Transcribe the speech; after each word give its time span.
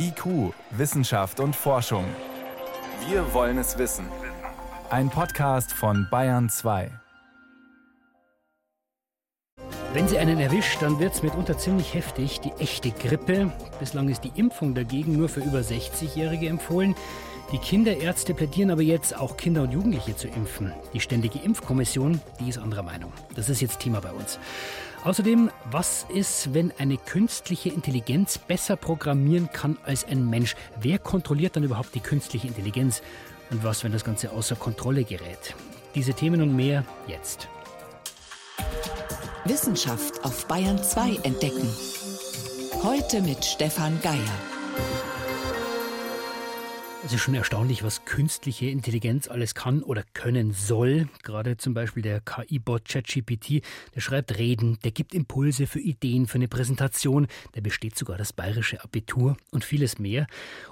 IQ, 0.00 0.54
Wissenschaft 0.70 1.40
und 1.40 1.56
Forschung. 1.56 2.04
Wir 3.08 3.34
wollen 3.34 3.58
es 3.58 3.78
wissen. 3.78 4.06
Ein 4.90 5.10
Podcast 5.10 5.72
von 5.72 6.06
Bayern 6.08 6.48
2. 6.48 6.90
Wenn 9.92 10.06
sie 10.06 10.18
einen 10.18 10.38
erwischt, 10.38 10.82
dann 10.82 11.00
wird 11.00 11.14
es 11.14 11.22
mitunter 11.22 11.58
ziemlich 11.58 11.94
heftig. 11.94 12.40
Die 12.40 12.52
echte 12.60 12.92
Grippe. 12.92 13.50
Bislang 13.80 14.08
ist 14.08 14.22
die 14.22 14.32
Impfung 14.36 14.74
dagegen 14.74 15.16
nur 15.16 15.28
für 15.28 15.40
über 15.40 15.58
60-Jährige 15.58 16.46
empfohlen. 16.48 16.94
Die 17.50 17.58
Kinderärzte 17.58 18.34
plädieren 18.34 18.70
aber 18.70 18.82
jetzt, 18.82 19.16
auch 19.16 19.38
Kinder 19.38 19.62
und 19.62 19.72
Jugendliche 19.72 20.14
zu 20.14 20.28
impfen. 20.28 20.70
Die 20.92 21.00
Ständige 21.00 21.38
Impfkommission, 21.38 22.20
die 22.40 22.50
ist 22.50 22.58
anderer 22.58 22.82
Meinung. 22.82 23.10
Das 23.34 23.48
ist 23.48 23.62
jetzt 23.62 23.80
Thema 23.80 24.00
bei 24.00 24.12
uns. 24.12 24.38
Außerdem, 25.02 25.50
was 25.70 26.04
ist, 26.12 26.52
wenn 26.52 26.72
eine 26.78 26.98
künstliche 26.98 27.70
Intelligenz 27.70 28.36
besser 28.36 28.76
programmieren 28.76 29.48
kann 29.50 29.78
als 29.82 30.04
ein 30.04 30.28
Mensch? 30.28 30.56
Wer 30.78 30.98
kontrolliert 30.98 31.56
dann 31.56 31.62
überhaupt 31.62 31.94
die 31.94 32.00
künstliche 32.00 32.48
Intelligenz? 32.48 33.00
Und 33.50 33.64
was, 33.64 33.82
wenn 33.82 33.92
das 33.92 34.04
Ganze 34.04 34.32
außer 34.32 34.56
Kontrolle 34.56 35.04
gerät? 35.04 35.54
Diese 35.94 36.12
Themen 36.12 36.42
und 36.42 36.54
mehr 36.54 36.84
jetzt. 37.06 37.48
Wissenschaft 39.46 40.22
auf 40.22 40.46
Bayern 40.48 40.82
2 40.82 41.20
entdecken. 41.22 41.66
Heute 42.82 43.22
mit 43.22 43.42
Stefan 43.42 43.98
Geier. 44.02 44.18
Es 47.08 47.14
ist 47.14 47.22
schon 47.22 47.34
erstaunlich, 47.34 47.82
was 47.82 48.04
künstliche 48.04 48.66
Intelligenz 48.66 49.28
alles 49.28 49.54
kann 49.54 49.82
oder 49.82 50.04
können 50.12 50.52
soll. 50.52 51.08
Gerade 51.22 51.56
zum 51.56 51.72
Beispiel 51.72 52.02
der 52.02 52.20
KI-Bot 52.20 52.86
ChatGPT, 52.86 53.62
der 53.94 54.02
schreibt 54.02 54.36
Reden, 54.36 54.78
der 54.84 54.90
gibt 54.90 55.14
Impulse 55.14 55.66
für 55.66 55.80
Ideen, 55.80 56.26
für 56.26 56.34
eine 56.34 56.48
Präsentation, 56.48 57.26
der 57.54 57.62
besteht 57.62 57.96
sogar 57.96 58.18
das 58.18 58.34
bayerische 58.34 58.84
Abitur 58.84 59.38
und 59.52 59.64
vieles 59.64 59.98
mehr. 59.98 60.26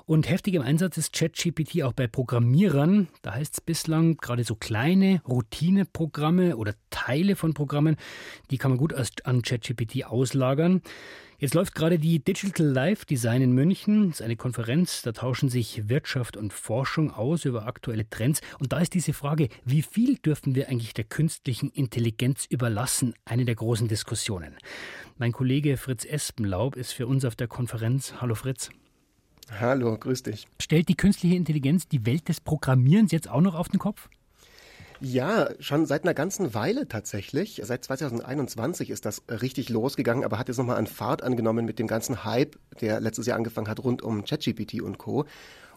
Und 0.04 0.28
heftig 0.28 0.52
im 0.52 0.60
Einsatz 0.60 0.98
ist 0.98 1.14
ChatGPT 1.14 1.82
auch 1.84 1.94
bei 1.94 2.06
Programmierern. 2.06 3.08
Da 3.22 3.32
heißt 3.32 3.54
es 3.54 3.60
bislang 3.62 4.18
gerade 4.18 4.44
so 4.44 4.56
kleine 4.56 5.22
Routineprogramme 5.26 6.58
oder 6.58 6.74
Teile 6.90 7.34
von 7.34 7.54
Programmen, 7.54 7.96
die 8.50 8.58
kann 8.58 8.72
man 8.72 8.78
gut 8.78 8.92
an 9.24 9.40
ChatGPT 9.40 10.04
auslagern. 10.04 10.82
Jetzt 11.38 11.52
läuft 11.52 11.74
gerade 11.74 11.98
die 11.98 12.18
Digital 12.24 12.66
Life 12.66 13.04
Design 13.04 13.42
in 13.42 13.52
München. 13.52 14.08
Das 14.08 14.20
ist 14.20 14.24
eine 14.24 14.36
Konferenz, 14.36 15.02
da 15.02 15.12
tauschen 15.12 15.50
sich 15.50 15.86
Wirtschaft 15.86 16.34
und 16.34 16.50
Forschung 16.50 17.10
aus 17.10 17.44
über 17.44 17.66
aktuelle 17.66 18.08
Trends. 18.08 18.40
Und 18.58 18.72
da 18.72 18.78
ist 18.78 18.94
diese 18.94 19.12
Frage, 19.12 19.50
wie 19.62 19.82
viel 19.82 20.16
dürfen 20.16 20.54
wir 20.54 20.70
eigentlich 20.70 20.94
der 20.94 21.04
künstlichen 21.04 21.68
Intelligenz 21.68 22.46
überlassen, 22.46 23.12
eine 23.26 23.44
der 23.44 23.54
großen 23.54 23.86
Diskussionen. 23.86 24.56
Mein 25.18 25.32
Kollege 25.32 25.76
Fritz 25.76 26.06
Espenlaub 26.06 26.74
ist 26.74 26.92
für 26.92 27.06
uns 27.06 27.26
auf 27.26 27.36
der 27.36 27.48
Konferenz. 27.48 28.14
Hallo 28.18 28.34
Fritz. 28.34 28.70
Hallo, 29.60 29.98
grüß 29.98 30.22
dich. 30.22 30.46
Stellt 30.58 30.88
die 30.88 30.96
künstliche 30.96 31.36
Intelligenz 31.36 31.86
die 31.86 32.06
Welt 32.06 32.30
des 32.30 32.40
Programmierens 32.40 33.12
jetzt 33.12 33.28
auch 33.28 33.42
noch 33.42 33.54
auf 33.54 33.68
den 33.68 33.78
Kopf? 33.78 34.08
Ja, 35.00 35.50
schon 35.60 35.86
seit 35.86 36.04
einer 36.04 36.14
ganzen 36.14 36.54
Weile 36.54 36.88
tatsächlich. 36.88 37.60
Seit 37.64 37.84
2021 37.84 38.90
ist 38.90 39.04
das 39.04 39.22
richtig 39.28 39.68
losgegangen, 39.68 40.24
aber 40.24 40.38
hat 40.38 40.48
jetzt 40.48 40.56
nochmal 40.56 40.76
an 40.76 40.86
Fahrt 40.86 41.22
angenommen 41.22 41.64
mit 41.64 41.78
dem 41.78 41.86
ganzen 41.86 42.24
Hype, 42.24 42.56
der 42.80 43.00
letztes 43.00 43.26
Jahr 43.26 43.36
angefangen 43.36 43.68
hat 43.68 43.82
rund 43.82 44.02
um 44.02 44.24
ChatGPT 44.24 44.80
und 44.80 44.98
Co. 44.98 45.26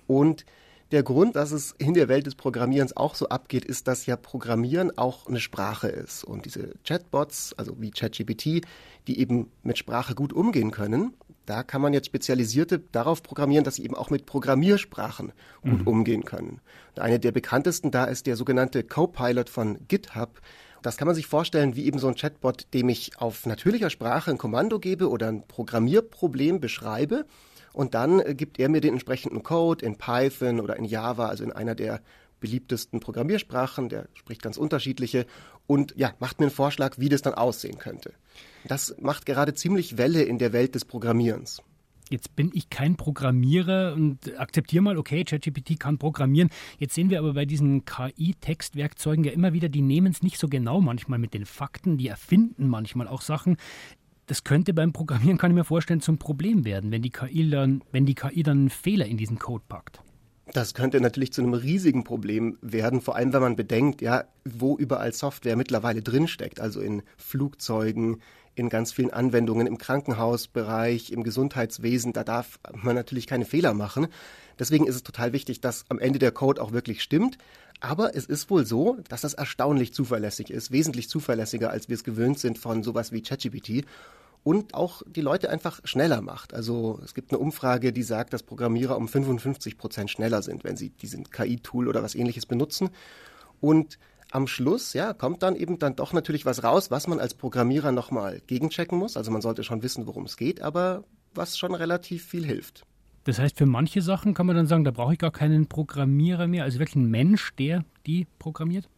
Und 0.08 0.46
der 0.92 1.04
Grund, 1.04 1.36
dass 1.36 1.52
es 1.52 1.74
in 1.78 1.94
der 1.94 2.08
Welt 2.08 2.26
des 2.26 2.36
Programmierens 2.36 2.98
auch 2.98 3.16
so 3.16 3.30
abgeht, 3.30 3.66
ist, 3.66 3.88
dass 3.88 4.06
ja 4.06 4.16
Programmieren 4.16 4.98
auch 4.98 5.28
eine 5.28 5.40
Sprache 5.40 5.88
ist. 5.88 6.24
Und 6.24 6.46
diese 6.46 6.74
Chatbots, 6.84 7.54
also 7.58 7.76
wie 7.80 7.92
ChatGPT, 7.92 8.66
die 9.08 9.20
eben 9.20 9.52
mit 9.64 9.78
Sprache 9.78 10.16
gut 10.16 10.34
umgehen 10.34 10.72
können, 10.72 11.14
da 11.46 11.64
kann 11.64 11.82
man 11.82 11.94
jetzt 11.94 12.06
Spezialisierte 12.06 12.80
darauf 12.92 13.24
programmieren, 13.24 13.64
dass 13.64 13.76
sie 13.76 13.84
eben 13.84 13.96
auch 13.96 14.10
mit 14.10 14.26
Programmiersprachen 14.26 15.32
gut 15.62 15.82
mhm. 15.82 15.88
umgehen 15.88 16.26
können. 16.26 16.62
Und 16.96 17.02
eine 17.02 17.20
der 17.20 17.32
bekanntesten 17.32 17.92
da 17.92 18.06
ist 18.06 18.28
der 18.28 18.36
sogenannte 18.36 18.84
Copilot 18.84 19.50
von 19.50 19.80
GitHub. 19.88 20.42
Das 20.82 20.98
kann 20.98 21.08
man 21.08 21.16
sich 21.16 21.28
vorstellen 21.28 21.76
wie 21.76 21.86
eben 21.86 22.00
so 22.00 22.08
ein 22.08 22.16
Chatbot, 22.16 22.68
dem 22.74 22.90
ich 22.90 23.18
auf 23.18 23.46
natürlicher 23.46 23.90
Sprache 23.90 24.32
ein 24.32 24.38
Kommando 24.38 24.80
gebe 24.80 25.10
oder 25.10 25.28
ein 25.28 25.46
Programmierproblem 25.48 26.60
beschreibe. 26.60 27.26
Und 27.74 27.94
dann 27.94 28.20
äh, 28.20 28.36
gibt 28.36 28.60
er 28.60 28.70
mir 28.70 28.82
den 28.82 28.94
entsprechenden 28.94 29.44
Code 29.44 29.86
in 29.86 29.98
Python 29.98 30.60
oder 30.60 30.78
in 30.78 30.86
Java, 30.86 31.28
also 31.28 31.44
in 31.44 31.52
einer 31.52 31.76
der 31.76 32.02
beliebtesten 32.40 33.00
Programmiersprachen, 33.00 33.90
der 33.90 34.08
spricht 34.14 34.42
ganz 34.42 34.58
unterschiedliche 34.58 35.26
und 35.68 35.94
ja, 35.98 36.14
macht 36.20 36.40
mir 36.40 36.46
einen 36.46 36.56
Vorschlag, 36.56 36.98
wie 36.98 37.10
das 37.10 37.22
dann 37.22 37.34
aussehen 37.34 37.78
könnte. 37.78 38.14
Das 38.66 38.96
macht 39.00 39.26
gerade 39.26 39.54
ziemlich 39.54 39.98
Welle 39.98 40.24
in 40.24 40.38
der 40.38 40.54
Welt 40.54 40.76
des 40.76 40.86
Programmierens. 40.86 41.62
Jetzt 42.10 42.36
bin 42.36 42.50
ich 42.56 42.72
kein 42.72 42.96
Programmierer 42.96 43.94
und 43.94 44.40
akzeptiere 44.40 44.82
mal, 44.82 44.98
okay, 44.98 45.24
ChatGPT 45.24 45.80
kann 45.80 46.00
programmieren. 46.00 46.50
Jetzt 46.80 46.96
sehen 46.96 47.12
wir 47.12 47.20
aber 47.20 47.34
bei 47.34 47.46
diesen 47.46 47.86
KI-Textwerkzeugen 47.86 49.24
ja 49.24 49.32
immer 49.32 49.54
wieder, 49.54 49.70
die 49.70 49.84
nehmen 49.84 50.12
es 50.12 50.24
nicht 50.24 50.40
so 50.40 50.48
genau 50.48 50.82
manchmal 50.82 51.20
mit 51.20 51.36
den 51.36 51.46
Fakten, 51.46 51.98
die 52.00 52.08
erfinden 52.08 52.68
manchmal 52.68 53.08
auch 53.08 53.22
Sachen. 53.22 53.58
Das 54.30 54.44
könnte 54.44 54.76
beim 54.76 54.94
Programmieren, 54.94 55.40
kann 55.40 55.50
ich 55.50 55.56
mir 55.56 55.64
vorstellen, 55.64 56.02
zum 56.02 56.20
Problem 56.20 56.64
werden, 56.64 56.92
wenn 56.92 57.02
die 57.02 57.10
KI 57.10 57.50
dann, 57.50 57.84
wenn 57.92 58.06
die 58.06 58.14
KI 58.14 58.44
dann 58.44 58.60
einen 58.60 58.70
Fehler 58.70 59.08
in 59.08 59.18
diesen 59.18 59.40
Code 59.40 59.64
packt. 59.68 60.04
Das 60.54 60.76
könnte 60.76 61.02
natürlich 61.02 61.34
zu 61.34 61.42
einem 61.42 61.56
riesigen 61.56 62.04
Problem 62.04 62.60
werden, 62.62 63.02
vor 63.02 63.16
allem 63.16 63.34
wenn 63.34 63.42
man 63.42 63.56
bedenkt, 63.56 64.04
ja, 64.04 64.26
wo 64.46 64.78
überall 64.78 65.14
Software 65.14 65.56
mittlerweile 65.56 66.04
drinsteckt, 66.04 66.60
also 66.60 66.80
in 66.80 67.02
Flugzeugen, 67.18 68.22
in 68.54 68.70
ganz 68.70 68.92
vielen 68.92 69.10
Anwendungen 69.10 69.66
im 69.66 69.80
Krankenhausbereich, 69.80 71.12
im 71.12 71.24
Gesundheitswesen, 71.24 72.14
da 72.14 72.24
darf 72.24 72.60
man 72.72 72.96
natürlich 72.96 73.26
keine 73.26 73.46
Fehler 73.46 73.74
machen. 73.74 74.10
Deswegen 74.60 74.86
ist 74.86 74.96
es 74.96 75.04
total 75.04 75.34
wichtig, 75.34 75.60
dass 75.60 75.86
am 75.90 75.98
Ende 75.98 76.20
der 76.20 76.32
Code 76.32 76.62
auch 76.62 76.72
wirklich 76.72 77.02
stimmt. 77.02 77.40
Aber 77.80 78.16
es 78.16 78.26
ist 78.26 78.50
wohl 78.50 78.66
so, 78.66 78.98
dass 79.08 79.22
das 79.22 79.34
erstaunlich 79.34 79.94
zuverlässig 79.94 80.50
ist, 80.50 80.72
wesentlich 80.72 81.10
zuverlässiger, 81.10 81.70
als 81.70 81.88
wir 81.88 81.96
es 81.96 82.04
gewöhnt 82.04 82.40
sind 82.40 82.58
von 82.58 82.84
sowas 82.84 83.12
wie 83.12 83.22
ChatGPT 83.22 83.86
und 84.44 84.74
auch 84.74 85.02
die 85.06 85.22
Leute 85.22 85.50
einfach 85.50 85.80
schneller 85.84 86.22
macht. 86.22 86.54
Also 86.54 87.00
es 87.04 87.14
gibt 87.14 87.32
eine 87.32 87.40
Umfrage, 87.40 87.94
die 87.94 88.04
sagt, 88.04 88.34
dass 88.34 88.44
Programmierer 88.44 88.98
um 88.98 89.08
55 89.08 89.78
Prozent 89.78 90.12
schneller 90.12 90.42
sind, 90.42 90.64
wenn 90.64 90.78
sie 90.78 90.90
diesen 90.90 91.30
KI-Tool 91.30 91.88
oder 91.88 92.04
was 92.04 92.16
ähnliches 92.16 92.46
benutzen. 92.46 92.90
Und 93.62 93.98
am 94.32 94.48
Schluss, 94.48 94.94
ja, 94.94 95.14
kommt 95.14 95.44
dann 95.44 95.56
eben 95.56 95.80
dann 95.80 95.96
doch 95.96 96.14
natürlich 96.14 96.46
was 96.46 96.64
raus, 96.64 96.92
was 96.92 97.08
man 97.08 97.20
als 97.20 97.34
Programmierer 97.34 97.92
nochmal 97.92 98.42
gegenchecken 98.46 98.98
muss. 98.98 99.18
Also 99.18 99.32
man 99.32 99.42
sollte 99.42 99.64
schon 99.64 99.84
wissen, 99.84 100.06
worum 100.06 100.26
es 100.26 100.38
geht, 100.38 100.62
aber 100.62 101.04
was 101.34 101.58
schon 101.58 101.74
relativ 101.74 102.26
viel 102.26 102.46
hilft. 102.46 102.86
Das 103.30 103.38
heißt, 103.38 103.60
für 103.60 103.68
manche 103.68 104.02
Sachen 104.02 104.34
kann 104.34 104.48
man 104.48 104.56
dann 104.56 104.66
sagen, 104.66 104.84
da 104.84 104.90
brauche 104.90 105.14
ich 105.14 105.20
gar 105.20 105.30
keinen 105.30 105.68
Programmierer 105.68 106.48
mehr, 106.48 106.64
also 106.64 106.80
wirklich 106.80 106.96
einen 106.96 107.12
Mensch, 107.12 107.54
der 107.58 107.86
die 108.08 108.26
programmiert? 108.40 108.90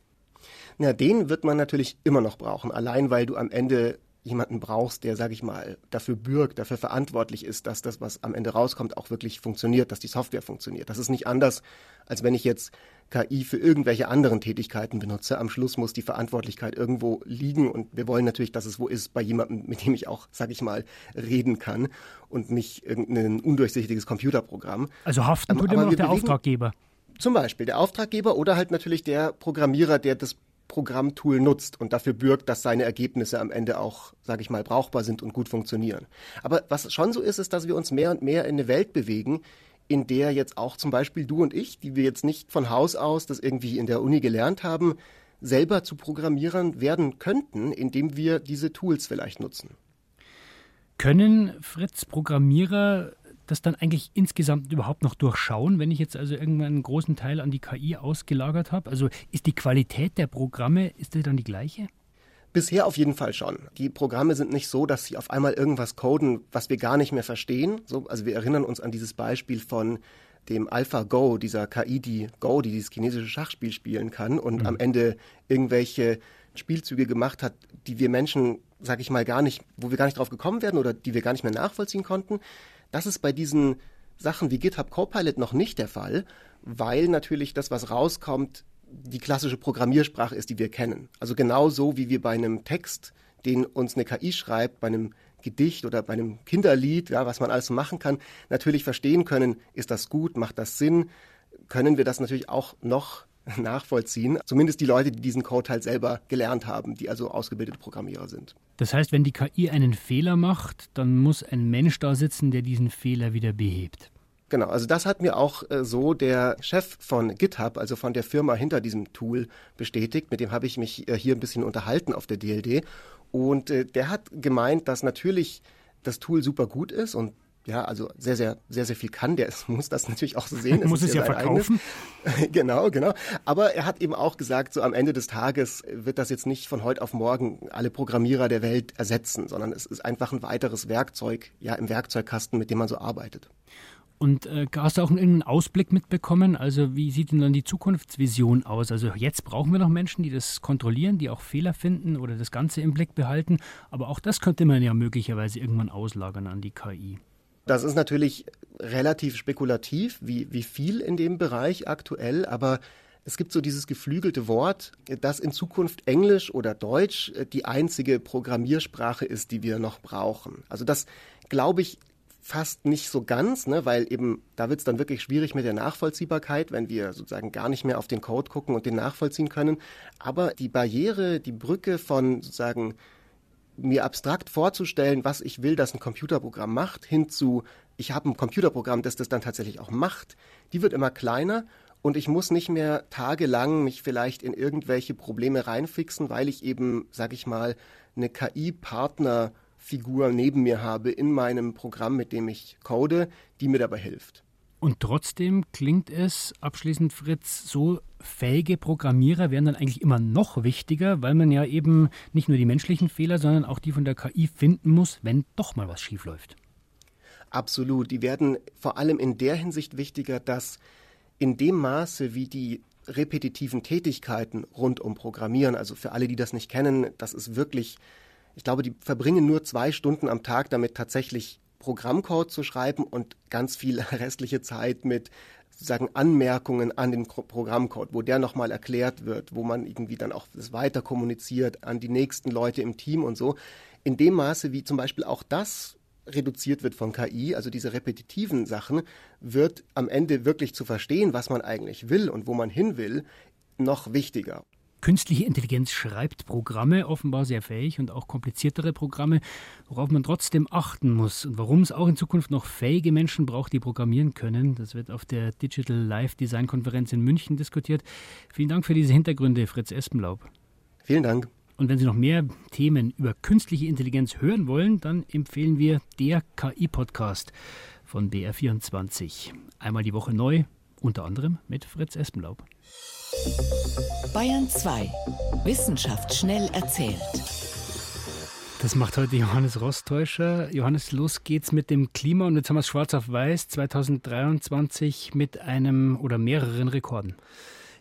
Ja, 0.80 0.94
den 0.94 1.28
wird 1.28 1.44
man 1.44 1.58
natürlich 1.58 1.98
immer 2.06 2.22
noch 2.22 2.38
brauchen, 2.38 2.72
allein 2.72 3.10
weil 3.10 3.26
du 3.26 3.36
am 3.36 3.52
Ende 3.52 4.00
jemanden 4.24 4.62
brauchst, 4.62 5.04
der, 5.04 5.18
sage 5.18 5.34
ich 5.34 5.44
mal, 5.44 5.78
dafür 5.90 6.16
bürgt, 6.16 6.60
dafür 6.60 6.78
verantwortlich 6.78 7.44
ist, 7.44 7.68
dass 7.68 7.82
das, 7.82 8.00
was 8.00 8.24
am 8.24 8.34
Ende 8.34 8.52
rauskommt, 8.52 8.96
auch 8.96 9.10
wirklich 9.10 9.42
funktioniert, 9.42 9.92
dass 9.92 10.00
die 10.00 10.08
Software 10.08 10.42
funktioniert. 10.42 10.90
Das 10.90 10.98
ist 10.98 11.10
nicht 11.10 11.28
anders, 11.28 11.62
als 12.06 12.24
wenn 12.24 12.34
ich 12.34 12.46
jetzt 12.46 12.72
KI 13.12 13.44
für 13.44 13.58
irgendwelche 13.58 14.08
anderen 14.08 14.42
Tätigkeiten 14.42 15.00
benutze. 15.00 15.38
Am 15.38 15.50
Schluss 15.50 15.78
muss 15.78 15.94
die 15.94 16.02
Verantwortlichkeit 16.02 16.76
irgendwo 16.76 17.22
liegen 17.26 17.70
und 17.70 17.90
wir 17.92 18.08
wollen 18.08 18.26
natürlich, 18.26 18.52
dass 18.52 18.66
es 18.66 18.80
wo 18.80 18.88
ist 18.88 19.14
bei 19.14 19.22
jemandem, 19.22 19.64
mit 19.68 19.86
dem 19.86 19.94
ich 19.94 20.08
auch, 20.08 20.28
sage 20.32 20.54
ich 20.54 20.62
mal, 20.62 20.86
reden 21.14 21.60
kann 21.60 21.90
und 22.30 22.50
nicht 22.50 22.86
irgendein 22.86 23.40
undurchsichtiges 23.42 24.06
Computerprogramm. 24.06 24.90
Also 25.04 25.28
haften 25.28 25.58
tut 25.58 25.72
immer 25.72 25.86
noch 25.86 25.94
der 25.94 26.10
Auftraggeber. 26.10 26.72
Zum 27.20 27.34
Beispiel 27.34 27.66
der 27.68 27.78
Auftraggeber 27.78 28.36
oder 28.38 28.56
halt 28.56 28.72
natürlich 28.72 29.04
der 29.04 29.34
Programmierer, 29.34 30.00
der 30.00 30.16
das 30.16 30.38
Programmtool 30.72 31.42
nutzt 31.42 31.82
und 31.82 31.92
dafür 31.92 32.14
bürgt, 32.14 32.48
dass 32.48 32.62
seine 32.62 32.84
Ergebnisse 32.84 33.42
am 33.42 33.52
Ende 33.52 33.78
auch, 33.78 34.14
sage 34.24 34.42
ich 34.42 34.50
mal, 34.50 34.64
brauchbar 34.64 35.04
sind 35.04 35.22
und 35.22 35.34
gut 35.34 35.50
funktionieren. 35.50 36.08
Aber 36.44 36.64
was 36.70 36.94
schon 36.94 37.12
so 37.12 37.20
ist, 37.20 37.40
ist, 37.40 37.52
dass 37.52 37.68
wir 37.68 37.76
uns 37.76 37.92
mehr 37.92 38.10
und 38.10 38.22
mehr 38.22 38.46
in 38.46 38.56
eine 38.56 38.70
Welt 38.70 38.94
bewegen, 38.94 39.42
in 39.92 40.08
der 40.08 40.32
jetzt 40.32 40.58
auch 40.58 40.78
zum 40.78 40.90
Beispiel 40.90 41.26
du 41.26 41.44
und 41.44 41.54
ich, 41.54 41.80
die 41.80 41.96
wir 41.96 42.04
jetzt 42.04 42.24
nicht 42.24 42.52
von 42.52 42.70
Haus 42.70 42.96
aus 42.96 43.26
das 43.26 43.40
irgendwie 43.40 43.78
in 43.78 43.88
der 43.88 44.02
Uni 44.02 44.22
gelernt 44.22 44.64
haben, 44.64 44.96
selber 45.42 45.84
zu 45.84 45.96
Programmierern 45.96 46.80
werden 46.80 47.20
könnten, 47.20 47.74
indem 47.74 48.16
wir 48.16 48.40
diese 48.40 48.72
Tools 48.72 49.08
vielleicht 49.08 49.42
nutzen. 49.42 49.72
Können 50.98 51.54
Fritz 51.62 52.06
Programmierer 52.06 53.14
das 53.48 53.62
dann 53.62 53.76
eigentlich 53.76 54.12
insgesamt 54.14 54.72
überhaupt 54.72 55.04
noch 55.04 55.16
durchschauen, 55.16 55.78
wenn 55.78 55.92
ich 55.92 56.00
jetzt 56.00 56.16
also 56.16 56.36
irgendwann 56.36 56.68
einen 56.68 56.84
großen 56.84 57.18
Teil 57.18 57.42
an 57.42 57.52
die 57.52 57.60
KI 57.60 57.98
ausgelagert 57.98 58.72
habe? 58.72 58.90
Also 58.90 59.10
ist 59.32 59.46
die 59.46 59.54
Qualität 59.54 60.18
der 60.18 60.28
Programme, 60.28 60.88
ist 60.88 61.16
die 61.16 61.24
dann 61.24 61.36
die 61.36 61.44
gleiche? 61.44 61.88
Bisher 62.54 62.86
auf 62.86 62.98
jeden 62.98 63.14
Fall 63.14 63.34
schon. 63.34 63.60
Die 63.78 63.90
Programme 63.90 64.36
sind 64.36 64.52
nicht 64.52 64.68
so, 64.68 64.86
dass 64.86 65.06
sie 65.06 65.18
auf 65.18 65.30
einmal 65.30 65.54
irgendwas 65.54 65.96
coden, 65.96 66.42
was 66.52 66.70
wir 66.70 66.78
gar 66.78 66.98
nicht 66.98 67.12
mehr 67.14 67.24
verstehen. 67.24 67.82
So, 67.86 68.08
also 68.08 68.26
wir 68.26 68.36
erinnern 68.36 68.66
uns 68.66 68.82
an 68.82 68.92
dieses 68.92 69.14
Beispiel 69.14 69.60
von 69.60 70.00
dem 70.50 70.72
AlphaGo, 70.72 71.38
dieser 71.38 71.68
KI, 71.68 72.00
die 72.00 72.28
Go, 72.40 72.62
die 72.62 72.72
dieses 72.72 72.92
chinesische 72.92 73.28
Schachspiel 73.28 73.72
spielen 73.72 74.12
kann 74.12 74.40
und 74.40 74.62
mhm. 74.62 74.68
am 74.68 74.78
Ende 74.78 75.18
irgendwelche 75.48 76.20
Spielzüge 76.56 77.06
gemacht 77.06 77.44
hat, 77.44 77.54
die 77.88 78.00
wir 78.00 78.10
Menschen, 78.10 78.60
sag 78.82 79.00
ich 79.00 79.10
mal, 79.10 79.24
gar 79.24 79.42
nicht, 79.42 79.64
wo 79.78 79.90
wir 79.90 79.98
gar 79.98 80.06
nicht 80.06 80.18
drauf 80.18 80.30
gekommen 80.30 80.62
werden 80.62 80.78
oder 80.78 80.94
die 80.94 81.14
wir 81.14 81.22
gar 81.22 81.32
nicht 81.32 81.44
mehr 81.44 81.54
nachvollziehen 81.54 82.04
konnten. 82.04 82.40
Das 82.92 83.06
ist 83.06 83.20
bei 83.20 83.32
diesen 83.32 83.78
Sachen 84.18 84.52
wie 84.52 84.60
GitHub 84.60 84.90
Copilot 84.90 85.38
noch 85.38 85.54
nicht 85.54 85.80
der 85.80 85.88
Fall, 85.88 86.26
weil 86.64 87.08
natürlich 87.08 87.54
das, 87.54 87.72
was 87.72 87.90
rauskommt, 87.90 88.66
die 88.92 89.20
klassische 89.20 89.58
Programmiersprache 89.58 90.36
ist, 90.36 90.50
die 90.50 90.60
wir 90.60 90.70
kennen. 90.70 91.10
Also 91.20 91.36
genauso 91.36 91.98
wie 91.98 92.10
wir 92.10 92.22
bei 92.22 92.32
einem 92.32 92.64
Text, 92.64 93.14
den 93.46 93.66
uns 93.66 93.96
eine 93.96 94.06
KI 94.06 94.32
schreibt, 94.32 94.80
bei 94.80 94.88
einem 94.88 95.14
Gedicht 95.42 95.86
oder 95.86 96.04
bei 96.04 96.14
einem 96.14 96.44
Kinderlied, 96.46 97.10
ja, 97.10 97.26
was 97.26 97.40
man 97.40 97.52
alles 97.52 97.70
machen 97.70 98.00
kann, 98.00 98.20
natürlich 98.50 98.84
verstehen 98.84 99.26
können, 99.26 99.56
ist 99.74 99.92
das 99.92 100.10
gut, 100.10 100.38
macht 100.38 100.58
das 100.58 100.78
Sinn, 100.78 101.10
können 101.68 101.98
wir 101.98 102.06
das 102.06 102.20
natürlich 102.20 102.50
auch 102.50 102.76
noch 102.82 103.26
nachvollziehen. 103.58 104.38
Zumindest 104.46 104.82
die 104.82 104.86
Leute, 104.86 105.12
die 105.12 105.22
diesen 105.22 105.44
Code 105.44 105.70
halt 105.70 105.84
selber 105.84 106.22
gelernt 106.28 106.68
haben, 106.68 106.96
die 106.96 107.10
also 107.10 107.32
ausgebildete 107.32 107.80
Programmierer 107.80 108.28
sind. 108.28 108.56
Das 108.78 108.94
heißt, 108.94 109.12
wenn 109.12 109.24
die 109.24 109.32
KI 109.32 109.70
einen 109.70 109.94
Fehler 109.94 110.36
macht, 110.36 110.90
dann 110.94 111.18
muss 111.18 111.44
ein 111.44 111.70
Mensch 111.70 112.00
da 112.00 112.16
sitzen, 112.16 112.52
der 112.52 112.62
diesen 112.62 112.90
Fehler 112.90 113.34
wieder 113.34 113.54
behebt. 113.54 114.12
Genau, 114.52 114.68
also 114.68 114.86
das 114.86 115.06
hat 115.06 115.22
mir 115.22 115.38
auch 115.38 115.64
äh, 115.72 115.86
so 115.86 116.14
der 116.14 116.58
Chef 116.60 116.98
von 117.00 117.36
GitHub, 117.36 117.78
also 117.78 117.96
von 117.96 118.12
der 118.12 118.22
Firma 118.24 118.54
hinter 118.54 118.82
diesem 118.82 119.14
Tool, 119.14 119.48
bestätigt. 119.78 120.30
Mit 120.30 120.42
dem 120.42 120.52
habe 120.52 120.66
ich 120.66 120.78
mich 120.78 121.08
äh, 121.08 121.18
hier 121.18 121.36
ein 121.36 121.40
bisschen 121.40 121.64
unterhalten 121.64 122.14
auf 122.14 122.28
der 122.28 122.36
DLD. 122.36 122.84
Und 123.32 123.70
äh, 123.70 123.86
der 123.86 124.10
hat 124.10 124.28
gemeint, 124.30 124.90
dass 124.90 125.04
natürlich 125.04 125.62
das 126.04 126.20
Tool 126.20 126.44
super 126.44 126.68
gut 126.68 126.92
ist 126.92 127.16
und 127.16 127.32
ja, 127.66 127.86
also 127.86 128.10
sehr, 128.18 128.36
sehr, 128.36 128.58
sehr, 128.68 128.86
sehr 128.86 128.98
viel 128.98 129.08
kann. 129.08 129.38
Der 129.38 129.48
muss 129.68 129.88
das 129.88 130.10
natürlich 130.10 130.36
auch 130.36 130.48
so 130.48 130.58
sehen. 130.58 130.82
Es 130.84 130.90
muss 130.90 131.02
es 131.02 131.14
ja, 131.14 131.22
ja 131.26 131.34
verkaufen. 131.34 131.80
genau, 132.52 132.92
genau. 132.92 133.14
Aber 133.46 133.74
er 133.74 133.86
hat 133.86 134.02
eben 134.02 134.14
auch 134.14 134.36
gesagt, 134.36 134.74
so 134.74 134.82
am 134.82 134.94
Ende 134.94 135.14
des 135.14 135.28
Tages 135.28 135.82
wird 135.90 136.18
das 136.18 136.30
jetzt 136.30 136.46
nicht 136.46 136.68
von 136.68 136.84
heute 136.84 137.02
auf 137.02 137.14
morgen 137.14 137.70
alle 137.72 137.90
Programmierer 137.90 138.50
der 138.50 138.62
Welt 138.62 138.96
ersetzen, 138.98 139.48
sondern 139.48 139.72
es 139.72 139.86
ist 139.86 140.04
einfach 140.04 140.34
ein 140.34 140.44
weiteres 140.44 140.90
Werkzeug, 140.90 141.52
ja, 141.62 141.76
im 141.76 141.88
Werkzeugkasten, 141.88 142.60
mit 142.60 142.70
dem 142.70 142.80
man 142.80 142.90
so 142.90 142.98
arbeitet. 142.98 143.50
Und 144.22 144.46
äh, 144.46 144.68
hast 144.78 145.00
du 145.00 145.02
auch 145.02 145.10
einen 145.10 145.42
Ausblick 145.42 145.92
mitbekommen? 145.92 146.56
Also 146.56 146.96
wie 146.96 147.10
sieht 147.10 147.32
denn 147.32 147.40
dann 147.40 147.54
die 147.54 147.64
Zukunftsvision 147.64 148.68
aus? 148.68 148.92
Also 148.92 149.12
jetzt 149.16 149.44
brauchen 149.44 149.72
wir 149.72 149.80
noch 149.80 149.90
Menschen, 149.90 150.22
die 150.22 150.30
das 150.30 150.62
kontrollieren, 150.62 151.18
die 151.18 151.32
auch 151.32 151.42
Fehler 151.42 151.74
finden 151.74 152.18
oder 152.18 152.36
das 152.36 152.52
Ganze 152.52 152.82
im 152.82 152.94
Blick 152.94 153.16
behalten. 153.16 153.58
Aber 153.90 154.10
auch 154.10 154.20
das 154.20 154.40
könnte 154.40 154.66
man 154.66 154.84
ja 154.84 154.94
möglicherweise 154.94 155.58
irgendwann 155.58 155.90
auslagern 155.90 156.46
an 156.46 156.62
die 156.62 156.70
KI. 156.70 157.18
Das 157.66 157.84
ist 157.84 157.96
natürlich 157.96 158.46
relativ 158.80 159.36
spekulativ, 159.38 160.20
wie, 160.22 160.48
wie 160.52 160.62
viel 160.62 161.00
in 161.00 161.18
dem 161.18 161.40
Bereich 161.40 161.88
aktuell, 161.88 162.46
aber 162.46 162.80
es 163.26 163.38
gibt 163.38 163.52
so 163.52 163.60
dieses 163.60 163.88
geflügelte 163.88 164.48
Wort, 164.48 164.92
dass 165.22 165.40
in 165.40 165.52
Zukunft 165.52 166.08
Englisch 166.08 166.54
oder 166.54 166.76
Deutsch 166.76 167.32
äh, 167.32 167.48
die 167.48 167.66
einzige 167.66 168.20
Programmiersprache 168.20 169.26
ist, 169.26 169.50
die 169.50 169.64
wir 169.64 169.80
noch 169.80 170.00
brauchen. 170.00 170.64
Also 170.70 170.86
das, 170.86 171.08
glaube 171.50 171.82
ich, 171.82 171.98
fast 172.42 172.86
nicht 172.86 173.10
so 173.10 173.24
ganz, 173.24 173.68
ne, 173.68 173.86
weil 173.86 174.12
eben 174.12 174.42
da 174.56 174.70
wird 174.70 174.80
es 174.80 174.84
dann 174.84 174.98
wirklich 174.98 175.22
schwierig 175.22 175.54
mit 175.54 175.64
der 175.64 175.74
Nachvollziehbarkeit, 175.74 176.72
wenn 176.72 176.90
wir 176.90 177.14
sozusagen 177.14 177.52
gar 177.52 177.70
nicht 177.70 177.86
mehr 177.86 178.00
auf 178.00 178.08
den 178.08 178.20
Code 178.20 178.50
gucken 178.50 178.74
und 178.76 178.86
den 178.86 178.96
nachvollziehen 178.96 179.48
können. 179.48 179.78
Aber 180.18 180.54
die 180.56 180.68
Barriere, 180.68 181.40
die 181.40 181.52
Brücke 181.52 182.00
von 182.00 182.42
sozusagen 182.42 182.96
mir 183.78 184.04
abstrakt 184.04 184.50
vorzustellen, 184.50 185.24
was 185.24 185.40
ich 185.42 185.62
will, 185.62 185.76
dass 185.76 185.94
ein 185.94 186.00
Computerprogramm 186.00 186.74
macht, 186.74 187.06
hin 187.06 187.30
zu, 187.30 187.64
ich 187.96 188.12
habe 188.12 188.30
ein 188.30 188.38
Computerprogramm, 188.38 189.04
das 189.04 189.16
das 189.16 189.30
dann 189.30 189.42
tatsächlich 189.42 189.80
auch 189.80 189.92
macht, 189.92 190.36
die 190.74 190.82
wird 190.82 190.94
immer 190.94 191.12
kleiner 191.12 191.66
und 192.02 192.18
ich 192.18 192.28
muss 192.28 192.50
nicht 192.50 192.70
mehr 192.70 193.10
tagelang 193.12 193.84
mich 193.84 194.02
vielleicht 194.02 194.42
in 194.42 194.54
irgendwelche 194.54 195.14
Probleme 195.14 195.68
reinfixen, 195.68 196.30
weil 196.30 196.50
ich 196.50 196.64
eben, 196.64 197.08
sag 197.12 197.34
ich 197.34 197.46
mal, 197.46 197.76
eine 198.16 198.30
KI-Partnerfigur 199.82 200.32
neben 200.32 200.64
mir 200.64 200.82
habe 200.82 201.12
in 201.12 201.32
meinem 201.32 201.74
Programm, 201.74 202.16
mit 202.16 202.32
dem 202.32 202.48
ich 202.48 202.78
code, 202.84 203.30
die 203.60 203.68
mir 203.68 203.80
dabei 203.80 203.98
hilft. 203.98 204.44
Und 204.80 205.00
trotzdem 205.00 205.66
klingt 205.74 206.10
es, 206.10 206.54
abschließend 206.60 207.14
Fritz, 207.14 207.70
so 207.70 208.00
fähige 208.20 208.78
Programmierer 208.78 209.52
werden 209.52 209.66
dann 209.66 209.76
eigentlich 209.76 210.02
immer 210.02 210.20
noch 210.20 210.64
wichtiger, 210.64 211.22
weil 211.22 211.36
man 211.36 211.52
ja 211.52 211.64
eben 211.66 212.10
nicht 212.34 212.48
nur 212.48 212.58
die 212.58 212.66
menschlichen 212.66 213.08
Fehler, 213.08 213.38
sondern 213.38 213.64
auch 213.64 213.78
die 213.78 213.92
von 213.92 214.06
der 214.06 214.16
KI 214.16 214.48
finden 214.48 214.90
muss, 214.92 215.20
wenn 215.22 215.46
doch 215.56 215.76
mal 215.76 215.88
was 215.88 216.02
schiefläuft. 216.02 216.56
Absolut. 217.52 218.10
Die 218.10 218.24
werden 218.24 218.58
vor 218.80 218.98
allem 218.98 219.20
in 219.20 219.38
der 219.38 219.56
Hinsicht 219.56 219.98
wichtiger, 219.98 220.40
dass 220.40 220.80
in 221.38 221.58
dem 221.58 221.76
Maße, 221.76 222.34
wie 222.34 222.48
die 222.48 222.82
repetitiven 223.08 223.84
Tätigkeiten 223.84 224.64
rund 224.64 225.00
um 225.00 225.14
Programmieren, 225.14 225.76
also 225.76 225.94
für 225.94 226.12
alle, 226.12 226.28
die 226.28 226.36
das 226.36 226.54
nicht 226.54 226.72
kennen, 226.72 227.12
das 227.18 227.34
ist 227.34 227.56
wirklich, 227.56 227.98
ich 228.56 228.64
glaube, 228.64 228.84
die 228.84 228.94
verbringen 229.00 229.46
nur 229.46 229.64
zwei 229.64 229.92
Stunden 229.92 230.30
am 230.30 230.44
Tag 230.44 230.70
damit 230.70 230.96
tatsächlich 230.96 231.60
Programmcode 231.80 232.52
zu 232.52 232.64
schreiben 232.64 233.04
und 233.04 233.36
ganz 233.50 233.76
viel 233.76 234.00
restliche 234.12 234.62
Zeit 234.62 235.06
mit 235.06 235.32
sozusagen 235.72 236.10
Anmerkungen 236.14 236.96
an 236.98 237.12
den 237.12 237.26
Programmcode, 237.26 238.10
wo 238.12 238.22
der 238.22 238.38
nochmal 238.38 238.72
erklärt 238.72 239.26
wird, 239.26 239.56
wo 239.56 239.64
man 239.64 239.88
irgendwie 239.88 240.16
dann 240.16 240.32
auch 240.32 240.48
das 240.54 240.72
weiter 240.72 241.02
kommuniziert 241.02 241.84
an 241.84 242.00
die 242.00 242.10
nächsten 242.10 242.52
Leute 242.52 242.84
im 242.84 242.98
Team 242.98 243.24
und 243.24 243.36
so. 243.36 243.56
In 244.04 244.16
dem 244.16 244.36
Maße, 244.36 244.74
wie 244.74 244.84
zum 244.84 244.98
Beispiel 244.98 245.24
auch 245.24 245.42
das 245.42 245.98
reduziert 246.28 246.84
wird 246.84 246.94
von 246.94 247.14
KI, 247.14 247.56
also 247.56 247.72
diese 247.72 247.94
repetitiven 247.94 248.68
Sachen, 248.68 249.02
wird 249.40 249.84
am 249.96 250.08
Ende 250.08 250.46
wirklich 250.46 250.76
zu 250.76 250.86
verstehen, 250.86 251.34
was 251.34 251.50
man 251.50 251.62
eigentlich 251.62 252.10
will 252.10 252.30
und 252.30 252.46
wo 252.46 252.54
man 252.54 252.70
hin 252.70 252.98
will, 252.98 253.26
noch 253.78 254.14
wichtiger. 254.14 254.64
Künstliche 255.02 255.46
Intelligenz 255.46 255.90
schreibt 255.90 256.46
Programme, 256.46 257.08
offenbar 257.08 257.44
sehr 257.46 257.64
fähig 257.64 258.00
und 258.00 258.12
auch 258.12 258.28
kompliziertere 258.28 258.94
Programme, 258.94 259.42
worauf 259.90 260.12
man 260.12 260.22
trotzdem 260.22 260.68
achten 260.70 261.12
muss 261.12 261.44
und 261.44 261.58
warum 261.58 261.82
es 261.82 261.92
auch 261.92 262.08
in 262.08 262.16
Zukunft 262.16 262.52
noch 262.52 262.66
fähige 262.66 263.12
Menschen 263.12 263.48
braucht, 263.48 263.74
die 263.74 263.80
programmieren 263.80 264.36
können. 264.36 264.76
Das 264.76 264.94
wird 264.94 265.10
auf 265.10 265.26
der 265.26 265.54
Digital 265.54 265.98
Life 265.98 266.38
Design 266.38 266.68
Konferenz 266.68 267.14
in 267.14 267.22
München 267.22 267.58
diskutiert. 267.58 268.04
Vielen 268.54 268.70
Dank 268.70 268.86
für 268.86 268.94
diese 268.94 269.12
Hintergründe, 269.12 269.66
Fritz 269.66 269.92
Espenlaub. 269.92 270.48
Vielen 271.04 271.24
Dank. 271.24 271.48
Und 271.78 271.90
wenn 271.90 271.98
Sie 271.98 272.06
noch 272.06 272.14
mehr 272.14 272.46
Themen 272.70 273.12
über 273.18 273.34
künstliche 273.34 273.88
Intelligenz 273.88 274.40
hören 274.40 274.68
wollen, 274.68 275.00
dann 275.00 275.26
empfehlen 275.32 275.80
wir 275.80 276.00
der 276.20 276.44
KI-Podcast 276.56 277.52
von 278.04 278.30
BR24. 278.30 279.52
Einmal 279.80 280.04
die 280.04 280.14
Woche 280.14 280.32
neu, 280.32 280.66
unter 281.00 281.26
anderem 281.26 281.58
mit 281.68 281.86
Fritz 281.86 282.16
Espenlaub. 282.16 282.64
Bayern 284.34 284.70
2. 284.70 285.10
Wissenschaft 285.64 286.34
schnell 286.34 286.70
erzählt. 286.74 287.16
Das 288.82 288.96
macht 288.96 289.16
heute 289.16 289.38
Johannes 289.38 289.80
Rostäuscher. 289.80 290.74
Johannes, 290.74 291.14
los 291.14 291.46
geht's 291.46 291.72
mit 291.72 291.90
dem 291.90 292.12
Klima 292.12 292.48
und 292.48 292.58
jetzt 292.58 292.70
haben 292.70 292.76
wir 292.76 292.82
es 292.82 292.88
schwarz 292.88 293.14
auf 293.14 293.30
weiß 293.30 293.70
2023 293.70 295.34
mit 295.34 295.62
einem 295.62 296.20
oder 296.20 296.38
mehreren 296.38 296.90
Rekorden. 296.90 297.36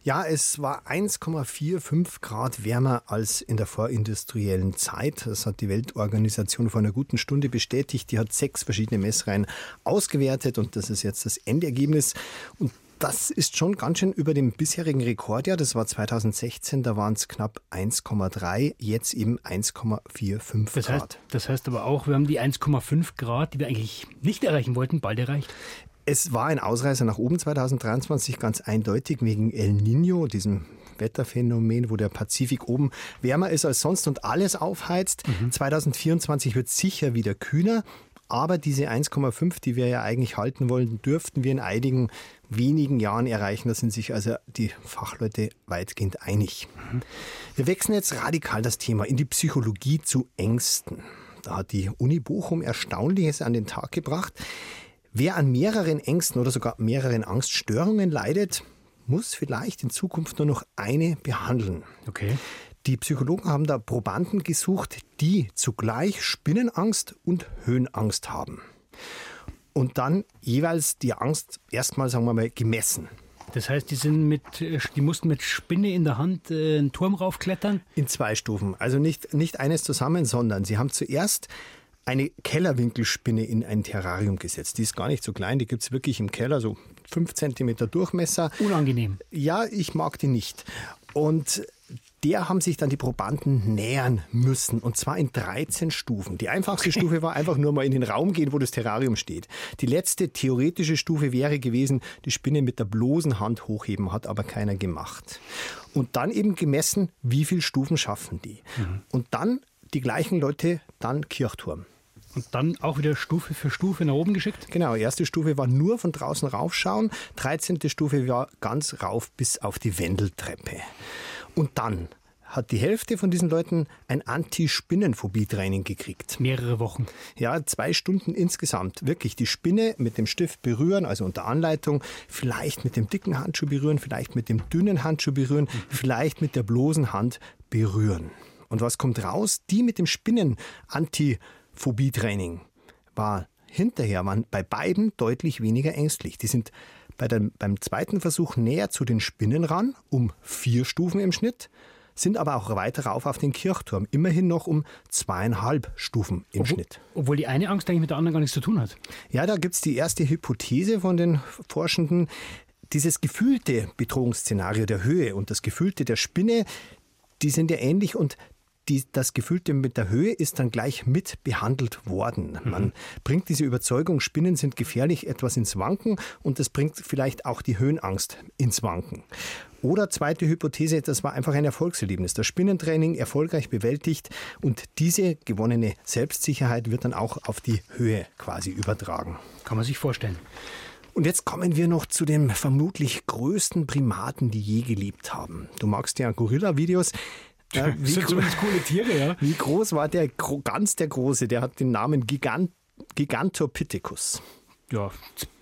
Ja, 0.02 0.24
es 0.24 0.60
war 0.60 0.86
1,45 0.86 2.20
Grad 2.22 2.64
wärmer 2.64 3.02
als 3.06 3.40
in 3.40 3.56
der 3.56 3.66
vorindustriellen 3.66 4.74
Zeit. 4.74 5.26
Das 5.26 5.46
hat 5.46 5.60
die 5.60 5.68
Weltorganisation 5.68 6.70
vor 6.70 6.80
einer 6.80 6.92
guten 6.92 7.18
Stunde 7.18 7.48
bestätigt. 7.48 8.10
Die 8.10 8.18
hat 8.18 8.32
sechs 8.32 8.64
verschiedene 8.64 8.98
Messreihen 8.98 9.46
ausgewertet 9.84 10.58
und 10.58 10.74
das 10.74 10.90
ist 10.90 11.02
jetzt 11.02 11.24
das 11.24 11.36
Endergebnis. 11.36 12.14
Und 12.58 12.72
das 13.00 13.30
ist 13.30 13.56
schon 13.56 13.76
ganz 13.76 13.98
schön 13.98 14.12
über 14.12 14.34
dem 14.34 14.52
bisherigen 14.52 15.02
Rekordjahr. 15.02 15.56
Das 15.56 15.74
war 15.74 15.86
2016, 15.86 16.82
da 16.82 16.96
waren 16.96 17.14
es 17.14 17.28
knapp 17.28 17.60
1,3, 17.70 18.74
jetzt 18.78 19.14
eben 19.14 19.38
1,45 19.40 20.74
das 20.74 20.86
Grad. 20.86 21.02
Heißt, 21.02 21.18
das 21.30 21.48
heißt 21.48 21.68
aber 21.68 21.84
auch, 21.84 22.06
wir 22.06 22.14
haben 22.14 22.26
die 22.26 22.40
1,5 22.40 23.16
Grad, 23.16 23.54
die 23.54 23.58
wir 23.58 23.66
eigentlich 23.66 24.06
nicht 24.20 24.44
erreichen 24.44 24.76
wollten, 24.76 25.00
bald 25.00 25.18
erreicht. 25.18 25.52
Es 26.04 26.32
war 26.32 26.46
ein 26.46 26.58
Ausreißer 26.58 27.04
nach 27.04 27.18
oben 27.18 27.38
2023 27.38 28.38
ganz 28.38 28.60
eindeutig 28.60 29.18
wegen 29.22 29.52
El 29.52 29.72
Nino, 29.72 30.26
diesem 30.26 30.66
Wetterphänomen, 30.98 31.88
wo 31.88 31.96
der 31.96 32.10
Pazifik 32.10 32.68
oben 32.68 32.90
wärmer 33.22 33.50
ist 33.50 33.64
als 33.64 33.80
sonst 33.80 34.06
und 34.08 34.24
alles 34.24 34.56
aufheizt. 34.56 35.26
Mhm. 35.26 35.52
2024 35.52 36.54
wird 36.54 36.68
sicher 36.68 37.14
wieder 37.14 37.34
kühler. 37.34 37.82
Aber 38.30 38.58
diese 38.58 38.88
1,5, 38.88 39.60
die 39.60 39.76
wir 39.76 39.88
ja 39.88 40.02
eigentlich 40.02 40.36
halten 40.36 40.70
wollen, 40.70 41.02
dürften 41.02 41.42
wir 41.42 41.50
in 41.50 41.60
einigen 41.60 42.08
wenigen 42.48 43.00
Jahren 43.00 43.26
erreichen. 43.26 43.68
Da 43.68 43.74
sind 43.74 43.92
sich 43.92 44.14
also 44.14 44.36
die 44.46 44.70
Fachleute 44.84 45.50
weitgehend 45.66 46.22
einig. 46.22 46.68
Mhm. 46.92 47.00
Wir 47.56 47.66
wechseln 47.66 47.94
jetzt 47.94 48.14
radikal 48.14 48.62
das 48.62 48.78
Thema 48.78 49.04
in 49.04 49.16
die 49.16 49.24
Psychologie 49.24 50.00
zu 50.00 50.28
Ängsten. 50.36 51.02
Da 51.42 51.56
hat 51.56 51.72
die 51.72 51.90
Uni 51.98 52.20
Bochum 52.20 52.62
Erstaunliches 52.62 53.42
an 53.42 53.52
den 53.52 53.66
Tag 53.66 53.90
gebracht. 53.90 54.32
Wer 55.12 55.36
an 55.36 55.50
mehreren 55.50 55.98
Ängsten 55.98 56.40
oder 56.40 56.52
sogar 56.52 56.76
mehreren 56.78 57.24
Angststörungen 57.24 58.10
leidet, 58.10 58.62
muss 59.06 59.34
vielleicht 59.34 59.82
in 59.82 59.90
Zukunft 59.90 60.38
nur 60.38 60.46
noch 60.46 60.62
eine 60.76 61.16
behandeln. 61.16 61.82
Okay. 62.06 62.38
Die 62.86 62.96
Psychologen 62.96 63.48
haben 63.48 63.66
da 63.66 63.78
Probanden 63.78 64.42
gesucht, 64.42 65.00
die 65.20 65.48
zugleich 65.54 66.22
Spinnenangst 66.22 67.14
und 67.24 67.46
Höhenangst 67.64 68.30
haben. 68.30 68.62
Und 69.74 69.98
dann 69.98 70.24
jeweils 70.40 70.98
die 70.98 71.12
Angst 71.12 71.60
erstmal, 71.70 72.08
sagen 72.08 72.24
wir 72.24 72.32
mal, 72.32 72.50
gemessen. 72.50 73.08
Das 73.52 73.68
heißt, 73.68 73.90
die, 73.90 73.96
sind 73.96 74.28
mit, 74.28 74.42
die 74.60 75.00
mussten 75.00 75.28
mit 75.28 75.42
Spinne 75.42 75.92
in 75.92 76.04
der 76.04 76.18
Hand 76.18 76.50
äh, 76.50 76.78
einen 76.78 76.92
Turm 76.92 77.14
raufklettern? 77.14 77.80
In 77.96 78.06
zwei 78.06 78.34
Stufen. 78.34 78.76
Also 78.78 78.98
nicht, 78.98 79.34
nicht 79.34 79.60
eines 79.60 79.82
zusammen, 79.82 80.24
sondern 80.24 80.64
sie 80.64 80.78
haben 80.78 80.90
zuerst 80.90 81.48
eine 82.04 82.30
Kellerwinkelspinne 82.42 83.44
in 83.44 83.64
ein 83.64 83.82
Terrarium 83.82 84.36
gesetzt. 84.36 84.78
Die 84.78 84.82
ist 84.82 84.96
gar 84.96 85.08
nicht 85.08 85.22
so 85.22 85.32
klein, 85.32 85.58
die 85.58 85.66
gibt 85.66 85.82
es 85.82 85.92
wirklich 85.92 86.18
im 86.18 86.30
Keller, 86.30 86.60
so 86.60 86.76
5 87.10 87.34
cm 87.34 87.76
Durchmesser. 87.90 88.50
Unangenehm. 88.58 89.18
Ja, 89.30 89.64
ich 89.64 89.94
mag 89.94 90.18
die 90.18 90.28
nicht. 90.28 90.64
Und 91.12 91.62
der 92.24 92.48
haben 92.48 92.60
sich 92.60 92.76
dann 92.76 92.90
die 92.90 92.96
Probanden 92.96 93.74
nähern 93.74 94.22
müssen. 94.30 94.80
Und 94.80 94.96
zwar 94.96 95.16
in 95.16 95.32
13 95.32 95.90
Stufen. 95.90 96.36
Die 96.36 96.48
einfachste 96.48 96.92
Stufe 96.92 97.22
war 97.22 97.34
einfach 97.34 97.56
nur 97.56 97.72
mal 97.72 97.84
in 97.84 97.92
den 97.92 98.02
Raum 98.02 98.32
gehen, 98.32 98.52
wo 98.52 98.58
das 98.58 98.70
Terrarium 98.70 99.16
steht. 99.16 99.48
Die 99.80 99.86
letzte 99.86 100.30
theoretische 100.30 100.96
Stufe 100.96 101.32
wäre 101.32 101.58
gewesen, 101.58 102.02
die 102.24 102.30
Spinne 102.30 102.62
mit 102.62 102.78
der 102.78 102.84
bloßen 102.84 103.40
Hand 103.40 103.68
hochheben, 103.68 104.12
hat 104.12 104.26
aber 104.26 104.42
keiner 104.42 104.74
gemacht. 104.74 105.40
Und 105.94 106.16
dann 106.16 106.30
eben 106.30 106.54
gemessen, 106.54 107.10
wie 107.22 107.44
viele 107.44 107.62
Stufen 107.62 107.96
schaffen 107.96 108.40
die. 108.42 108.62
Mhm. 108.76 109.02
Und 109.10 109.26
dann 109.30 109.60
die 109.94 110.00
gleichen 110.00 110.40
Leute, 110.40 110.80
dann 110.98 111.28
Kirchturm. 111.28 111.86
Und 112.34 112.46
dann 112.52 112.76
auch 112.80 112.98
wieder 112.98 113.16
Stufe 113.16 113.54
für 113.54 113.70
Stufe 113.70 114.04
nach 114.04 114.14
oben 114.14 114.34
geschickt? 114.34 114.68
Genau, 114.70 114.94
erste 114.94 115.26
Stufe 115.26 115.58
war 115.58 115.66
nur 115.66 115.98
von 115.98 116.12
draußen 116.12 116.48
raufschauen, 116.48 117.10
13. 117.36 117.78
Stufe 117.86 118.28
war 118.28 118.48
ganz 118.60 119.02
rauf 119.02 119.30
bis 119.32 119.58
auf 119.58 119.78
die 119.78 119.98
Wendeltreppe. 119.98 120.76
Und 121.54 121.70
dann 121.74 122.08
hat 122.44 122.72
die 122.72 122.78
Hälfte 122.78 123.16
von 123.16 123.30
diesen 123.30 123.48
Leuten 123.48 123.86
ein 124.08 124.22
Anti-Spinnenphobie-Training 124.26 125.84
gekriegt. 125.84 126.40
Mehrere 126.40 126.80
Wochen. 126.80 127.06
Ja, 127.38 127.64
zwei 127.64 127.92
Stunden 127.92 128.34
insgesamt. 128.34 129.06
Wirklich 129.06 129.36
die 129.36 129.46
Spinne 129.46 129.94
mit 129.98 130.18
dem 130.18 130.26
Stift 130.26 130.60
berühren, 130.62 131.04
also 131.04 131.24
unter 131.24 131.46
Anleitung, 131.46 132.02
vielleicht 132.28 132.84
mit 132.84 132.96
dem 132.96 133.08
dicken 133.08 133.38
Handschuh 133.38 133.66
berühren, 133.66 133.98
vielleicht 133.98 134.34
mit 134.34 134.48
dem 134.48 134.68
dünnen 134.68 135.04
Handschuh 135.04 135.32
berühren, 135.32 135.68
mhm. 135.72 135.82
vielleicht 135.88 136.42
mit 136.42 136.56
der 136.56 136.64
bloßen 136.64 137.12
Hand 137.12 137.38
berühren. 137.70 138.30
Und 138.68 138.80
was 138.80 138.98
kommt 138.98 139.22
raus? 139.22 139.60
Die 139.70 139.82
mit 139.82 139.98
dem 139.98 140.06
Spinnen-Anti-Phobie-Training 141.80 142.60
war 143.14 143.48
hinterher, 143.66 144.24
waren 144.24 144.46
bei 144.50 144.62
beiden 144.62 145.12
deutlich 145.16 145.60
weniger 145.60 145.94
ängstlich. 145.94 146.38
Die 146.38 146.46
sind 146.46 146.72
bei 147.16 147.28
dem, 147.28 147.52
beim 147.58 147.80
zweiten 147.80 148.20
Versuch 148.20 148.56
näher 148.56 148.90
zu 148.90 149.04
den 149.04 149.20
Spinnen 149.20 149.64
ran, 149.64 149.94
um 150.08 150.32
vier 150.40 150.84
Stufen 150.84 151.20
im 151.20 151.32
Schnitt, 151.32 151.70
sind 152.14 152.36
aber 152.36 152.56
auch 152.56 152.74
weiter 152.74 153.06
rauf 153.06 153.26
auf 153.26 153.38
den 153.38 153.52
Kirchturm, 153.52 154.06
immerhin 154.10 154.46
noch 154.46 154.66
um 154.66 154.84
zweieinhalb 155.08 155.90
Stufen 155.94 156.44
im 156.52 156.62
obwohl, 156.62 156.74
Schnitt. 156.74 157.00
Obwohl 157.14 157.36
die 157.36 157.46
eine 157.46 157.68
Angst 157.68 157.88
eigentlich 157.88 158.00
mit 158.00 158.10
der 158.10 158.16
anderen 158.16 158.34
gar 158.34 158.40
nichts 158.40 158.54
zu 158.54 158.60
tun 158.60 158.80
hat. 158.80 158.96
Ja, 159.30 159.46
da 159.46 159.56
gibt 159.56 159.74
es 159.74 159.80
die 159.80 159.96
erste 159.96 160.28
Hypothese 160.28 161.00
von 161.00 161.16
den 161.16 161.40
Forschenden. 161.68 162.28
Dieses 162.92 163.20
gefühlte 163.20 163.88
Bedrohungsszenario 163.96 164.84
der 164.84 165.04
Höhe 165.04 165.36
und 165.36 165.50
das 165.50 165.62
gefühlte 165.62 166.04
der 166.04 166.16
Spinne, 166.16 166.64
die 167.42 167.50
sind 167.50 167.70
ja 167.70 167.78
ähnlich 167.78 168.16
und 168.16 168.36
die, 168.90 169.04
das 169.12 169.32
Gefühlte 169.32 169.72
mit 169.72 169.96
der 169.96 170.08
Höhe 170.08 170.32
ist 170.32 170.58
dann 170.58 170.70
gleich 170.70 171.06
mit 171.06 171.42
behandelt 171.44 172.06
worden. 172.06 172.58
Mhm. 172.62 172.70
Man 172.70 172.92
bringt 173.24 173.48
diese 173.48 173.64
Überzeugung, 173.64 174.20
Spinnen 174.20 174.56
sind 174.56 174.76
gefährlich, 174.76 175.26
etwas 175.28 175.56
ins 175.56 175.76
Wanken 175.76 176.16
und 176.42 176.58
das 176.58 176.68
bringt 176.68 176.96
vielleicht 176.96 177.46
auch 177.46 177.62
die 177.62 177.78
Höhenangst 177.78 178.38
ins 178.58 178.82
Wanken. 178.82 179.22
Oder 179.82 180.10
zweite 180.10 180.46
Hypothese, 180.46 181.00
das 181.00 181.24
war 181.24 181.32
einfach 181.32 181.54
ein 181.54 181.64
Erfolgserlebnis. 181.64 182.34
Das 182.34 182.46
Spinnentraining 182.46 183.14
erfolgreich 183.14 183.70
bewältigt 183.70 184.28
und 184.60 184.84
diese 184.98 185.36
gewonnene 185.36 185.94
Selbstsicherheit 186.04 186.90
wird 186.90 187.04
dann 187.06 187.14
auch 187.14 187.38
auf 187.44 187.60
die 187.60 187.80
Höhe 187.96 188.26
quasi 188.36 188.70
übertragen. 188.70 189.38
Kann 189.64 189.78
man 189.78 189.86
sich 189.86 189.96
vorstellen. 189.96 190.36
Und 191.12 191.26
jetzt 191.26 191.44
kommen 191.44 191.76
wir 191.76 191.88
noch 191.88 192.06
zu 192.06 192.24
den 192.24 192.50
vermutlich 192.50 193.26
größten 193.26 193.86
Primaten, 193.86 194.50
die 194.50 194.60
je 194.60 194.82
gelebt 194.82 195.34
haben. 195.34 195.68
Du 195.78 195.86
magst 195.86 196.18
ja 196.18 196.30
Gorilla-Videos. 196.30 197.12
Ja, 197.72 197.94
wie, 197.98 198.10
sind 198.10 198.28
zumindest 198.28 198.58
coole 198.58 198.80
Tiere, 198.82 199.18
ja. 199.18 199.36
Wie 199.40 199.52
groß 199.52 199.92
war 199.92 200.08
der 200.08 200.28
ganz 200.28 200.96
der 200.96 201.08
Große? 201.08 201.48
Der 201.48 201.60
hat 201.60 201.80
den 201.80 201.90
Namen 201.90 202.26
Gigant, 202.26 202.70
Gigantopithecus. 203.14 204.42
Ja, 204.90 205.10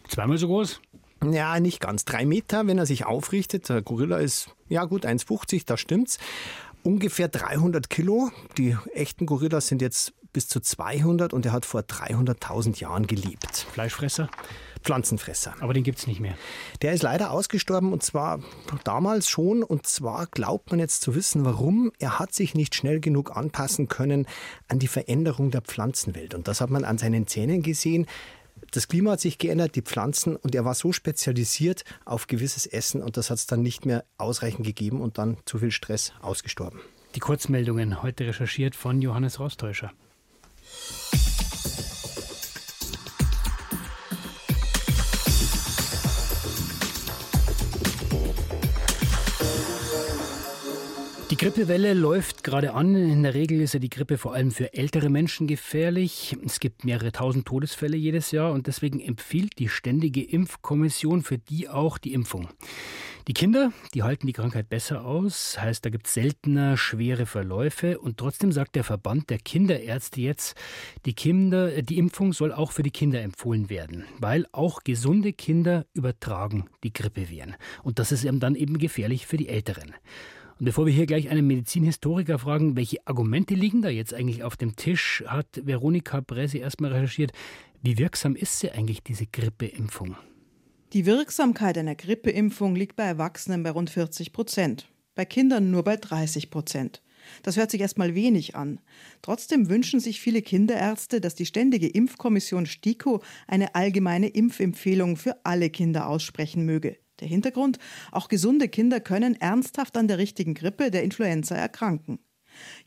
zweimal 0.08 0.38
so 0.38 0.46
groß? 0.46 0.80
Ja, 1.24 1.58
nicht 1.60 1.80
ganz. 1.80 2.04
Drei 2.04 2.24
Meter, 2.24 2.66
wenn 2.66 2.78
er 2.78 2.86
sich 2.86 3.04
aufrichtet. 3.04 3.68
Der 3.68 3.82
Gorilla 3.82 4.18
ist, 4.18 4.54
ja 4.68 4.84
gut, 4.84 5.04
1,50, 5.04 5.64
da 5.66 5.76
stimmt's. 5.76 6.18
Ungefähr 6.82 7.28
300 7.28 7.90
Kilo. 7.90 8.30
Die 8.56 8.76
echten 8.94 9.26
Gorillas 9.26 9.66
sind 9.66 9.82
jetzt 9.82 10.14
bis 10.32 10.48
zu 10.48 10.60
200 10.60 11.32
und 11.32 11.44
er 11.44 11.52
hat 11.52 11.66
vor 11.66 11.80
300.000 11.80 12.78
Jahren 12.80 13.06
gelebt. 13.06 13.66
Fleischfresser? 13.72 14.28
Pflanzenfresser. 14.88 15.54
Aber 15.60 15.74
den 15.74 15.82
gibt 15.82 15.98
es 15.98 16.06
nicht 16.06 16.18
mehr. 16.18 16.34
Der 16.80 16.94
ist 16.94 17.02
leider 17.02 17.30
ausgestorben 17.30 17.92
und 17.92 18.02
zwar 18.02 18.40
damals 18.84 19.28
schon. 19.28 19.62
Und 19.62 19.86
zwar 19.86 20.26
glaubt 20.26 20.70
man 20.70 20.80
jetzt 20.80 21.02
zu 21.02 21.14
wissen, 21.14 21.44
warum. 21.44 21.92
Er 21.98 22.18
hat 22.18 22.32
sich 22.32 22.54
nicht 22.54 22.74
schnell 22.74 22.98
genug 22.98 23.36
anpassen 23.36 23.88
können 23.88 24.26
an 24.66 24.78
die 24.78 24.88
Veränderung 24.88 25.50
der 25.50 25.60
Pflanzenwelt. 25.60 26.32
Und 26.32 26.48
das 26.48 26.62
hat 26.62 26.70
man 26.70 26.84
an 26.84 26.96
seinen 26.96 27.26
Zähnen 27.26 27.62
gesehen. 27.62 28.06
Das 28.70 28.88
Klima 28.88 29.10
hat 29.12 29.20
sich 29.20 29.36
geändert, 29.36 29.76
die 29.76 29.82
Pflanzen, 29.82 30.36
und 30.36 30.54
er 30.54 30.64
war 30.64 30.74
so 30.74 30.92
spezialisiert 30.92 31.84
auf 32.06 32.26
gewisses 32.26 32.64
Essen 32.64 33.02
und 33.02 33.18
das 33.18 33.28
hat 33.30 33.36
es 33.38 33.46
dann 33.46 33.62
nicht 33.62 33.84
mehr 33.84 34.04
ausreichend 34.16 34.66
gegeben 34.66 35.02
und 35.02 35.18
dann 35.18 35.36
zu 35.44 35.58
viel 35.58 35.70
Stress 35.70 36.12
ausgestorben. 36.22 36.80
Die 37.14 37.20
Kurzmeldungen 37.20 38.02
heute 38.02 38.26
recherchiert 38.26 38.74
von 38.74 39.00
Johannes 39.02 39.38
Rostäuscher. 39.38 39.92
Grippewelle 51.38 51.94
läuft 51.94 52.42
gerade 52.42 52.74
an. 52.74 52.96
In 52.96 53.22
der 53.22 53.32
Regel 53.32 53.60
ist 53.60 53.72
ja 53.72 53.78
die 53.78 53.90
Grippe 53.90 54.18
vor 54.18 54.34
allem 54.34 54.50
für 54.50 54.74
ältere 54.74 55.08
Menschen 55.08 55.46
gefährlich. 55.46 56.36
Es 56.44 56.58
gibt 56.58 56.84
mehrere 56.84 57.12
tausend 57.12 57.46
Todesfälle 57.46 57.96
jedes 57.96 58.32
Jahr 58.32 58.50
und 58.50 58.66
deswegen 58.66 58.98
empfiehlt 58.98 59.56
die 59.60 59.68
Ständige 59.68 60.20
Impfkommission 60.20 61.22
für 61.22 61.38
die 61.38 61.68
auch 61.68 61.98
die 61.98 62.12
Impfung. 62.12 62.48
Die 63.28 63.34
Kinder, 63.34 63.72
die 63.94 64.02
halten 64.02 64.26
die 64.26 64.32
Krankheit 64.32 64.68
besser 64.68 65.04
aus, 65.04 65.60
heißt, 65.60 65.84
da 65.84 65.90
gibt 65.90 66.08
es 66.08 66.14
seltener 66.14 66.76
schwere 66.76 67.24
Verläufe 67.24 68.00
und 68.00 68.16
trotzdem 68.16 68.50
sagt 68.50 68.74
der 68.74 68.82
Verband 68.82 69.30
der 69.30 69.38
Kinderärzte 69.38 70.20
jetzt, 70.20 70.56
die 71.06 71.14
Kinder, 71.14 71.82
die 71.82 71.98
Impfung 71.98 72.32
soll 72.32 72.52
auch 72.52 72.72
für 72.72 72.82
die 72.82 72.90
Kinder 72.90 73.22
empfohlen 73.22 73.70
werden, 73.70 74.06
weil 74.18 74.46
auch 74.50 74.82
gesunde 74.82 75.32
Kinder 75.32 75.86
übertragen 75.92 76.68
die 76.82 76.92
Grippeviren 76.92 77.54
und 77.84 78.00
das 78.00 78.10
ist 78.10 78.24
eben 78.24 78.40
dann 78.40 78.56
eben 78.56 78.78
gefährlich 78.78 79.28
für 79.28 79.36
die 79.36 79.48
Älteren. 79.48 79.94
Und 80.58 80.64
bevor 80.64 80.86
wir 80.86 80.92
hier 80.92 81.06
gleich 81.06 81.28
einen 81.28 81.46
Medizinhistoriker 81.46 82.38
fragen, 82.38 82.74
welche 82.74 83.06
Argumente 83.06 83.54
liegen 83.54 83.80
da 83.80 83.90
jetzt 83.90 84.12
eigentlich 84.12 84.42
auf 84.42 84.56
dem 84.56 84.74
Tisch, 84.74 85.22
hat 85.26 85.46
Veronika 85.64 86.20
Bresi 86.20 86.58
erstmal 86.58 86.92
recherchiert, 86.92 87.32
wie 87.80 87.96
wirksam 87.98 88.34
ist 88.34 88.58
sie 88.58 88.72
eigentlich, 88.72 89.04
diese 89.04 89.26
Grippeimpfung? 89.26 90.16
Die 90.92 91.06
Wirksamkeit 91.06 91.78
einer 91.78 91.94
Grippeimpfung 91.94 92.74
liegt 92.74 92.96
bei 92.96 93.04
Erwachsenen 93.04 93.62
bei 93.62 93.70
rund 93.70 93.90
40 93.90 94.32
Prozent, 94.32 94.90
bei 95.14 95.24
Kindern 95.24 95.70
nur 95.70 95.84
bei 95.84 95.96
30 95.96 96.50
Prozent. 96.50 97.02
Das 97.42 97.56
hört 97.56 97.70
sich 97.70 97.80
erstmal 97.80 98.14
wenig 98.14 98.56
an. 98.56 98.80
Trotzdem 99.22 99.68
wünschen 99.68 100.00
sich 100.00 100.20
viele 100.20 100.42
Kinderärzte, 100.42 101.20
dass 101.20 101.34
die 101.34 101.46
Ständige 101.46 101.86
Impfkommission 101.86 102.66
STIKO 102.66 103.22
eine 103.46 103.74
allgemeine 103.74 104.28
Impfempfehlung 104.28 105.16
für 105.16 105.36
alle 105.44 105.70
Kinder 105.70 106.08
aussprechen 106.08 106.64
möge. 106.64 106.96
Der 107.20 107.28
Hintergrund, 107.28 107.78
auch 108.12 108.28
gesunde 108.28 108.68
Kinder 108.68 109.00
können 109.00 109.40
ernsthaft 109.40 109.96
an 109.96 110.08
der 110.08 110.18
richtigen 110.18 110.54
Grippe, 110.54 110.90
der 110.90 111.02
Influenza, 111.02 111.54
erkranken. 111.54 112.18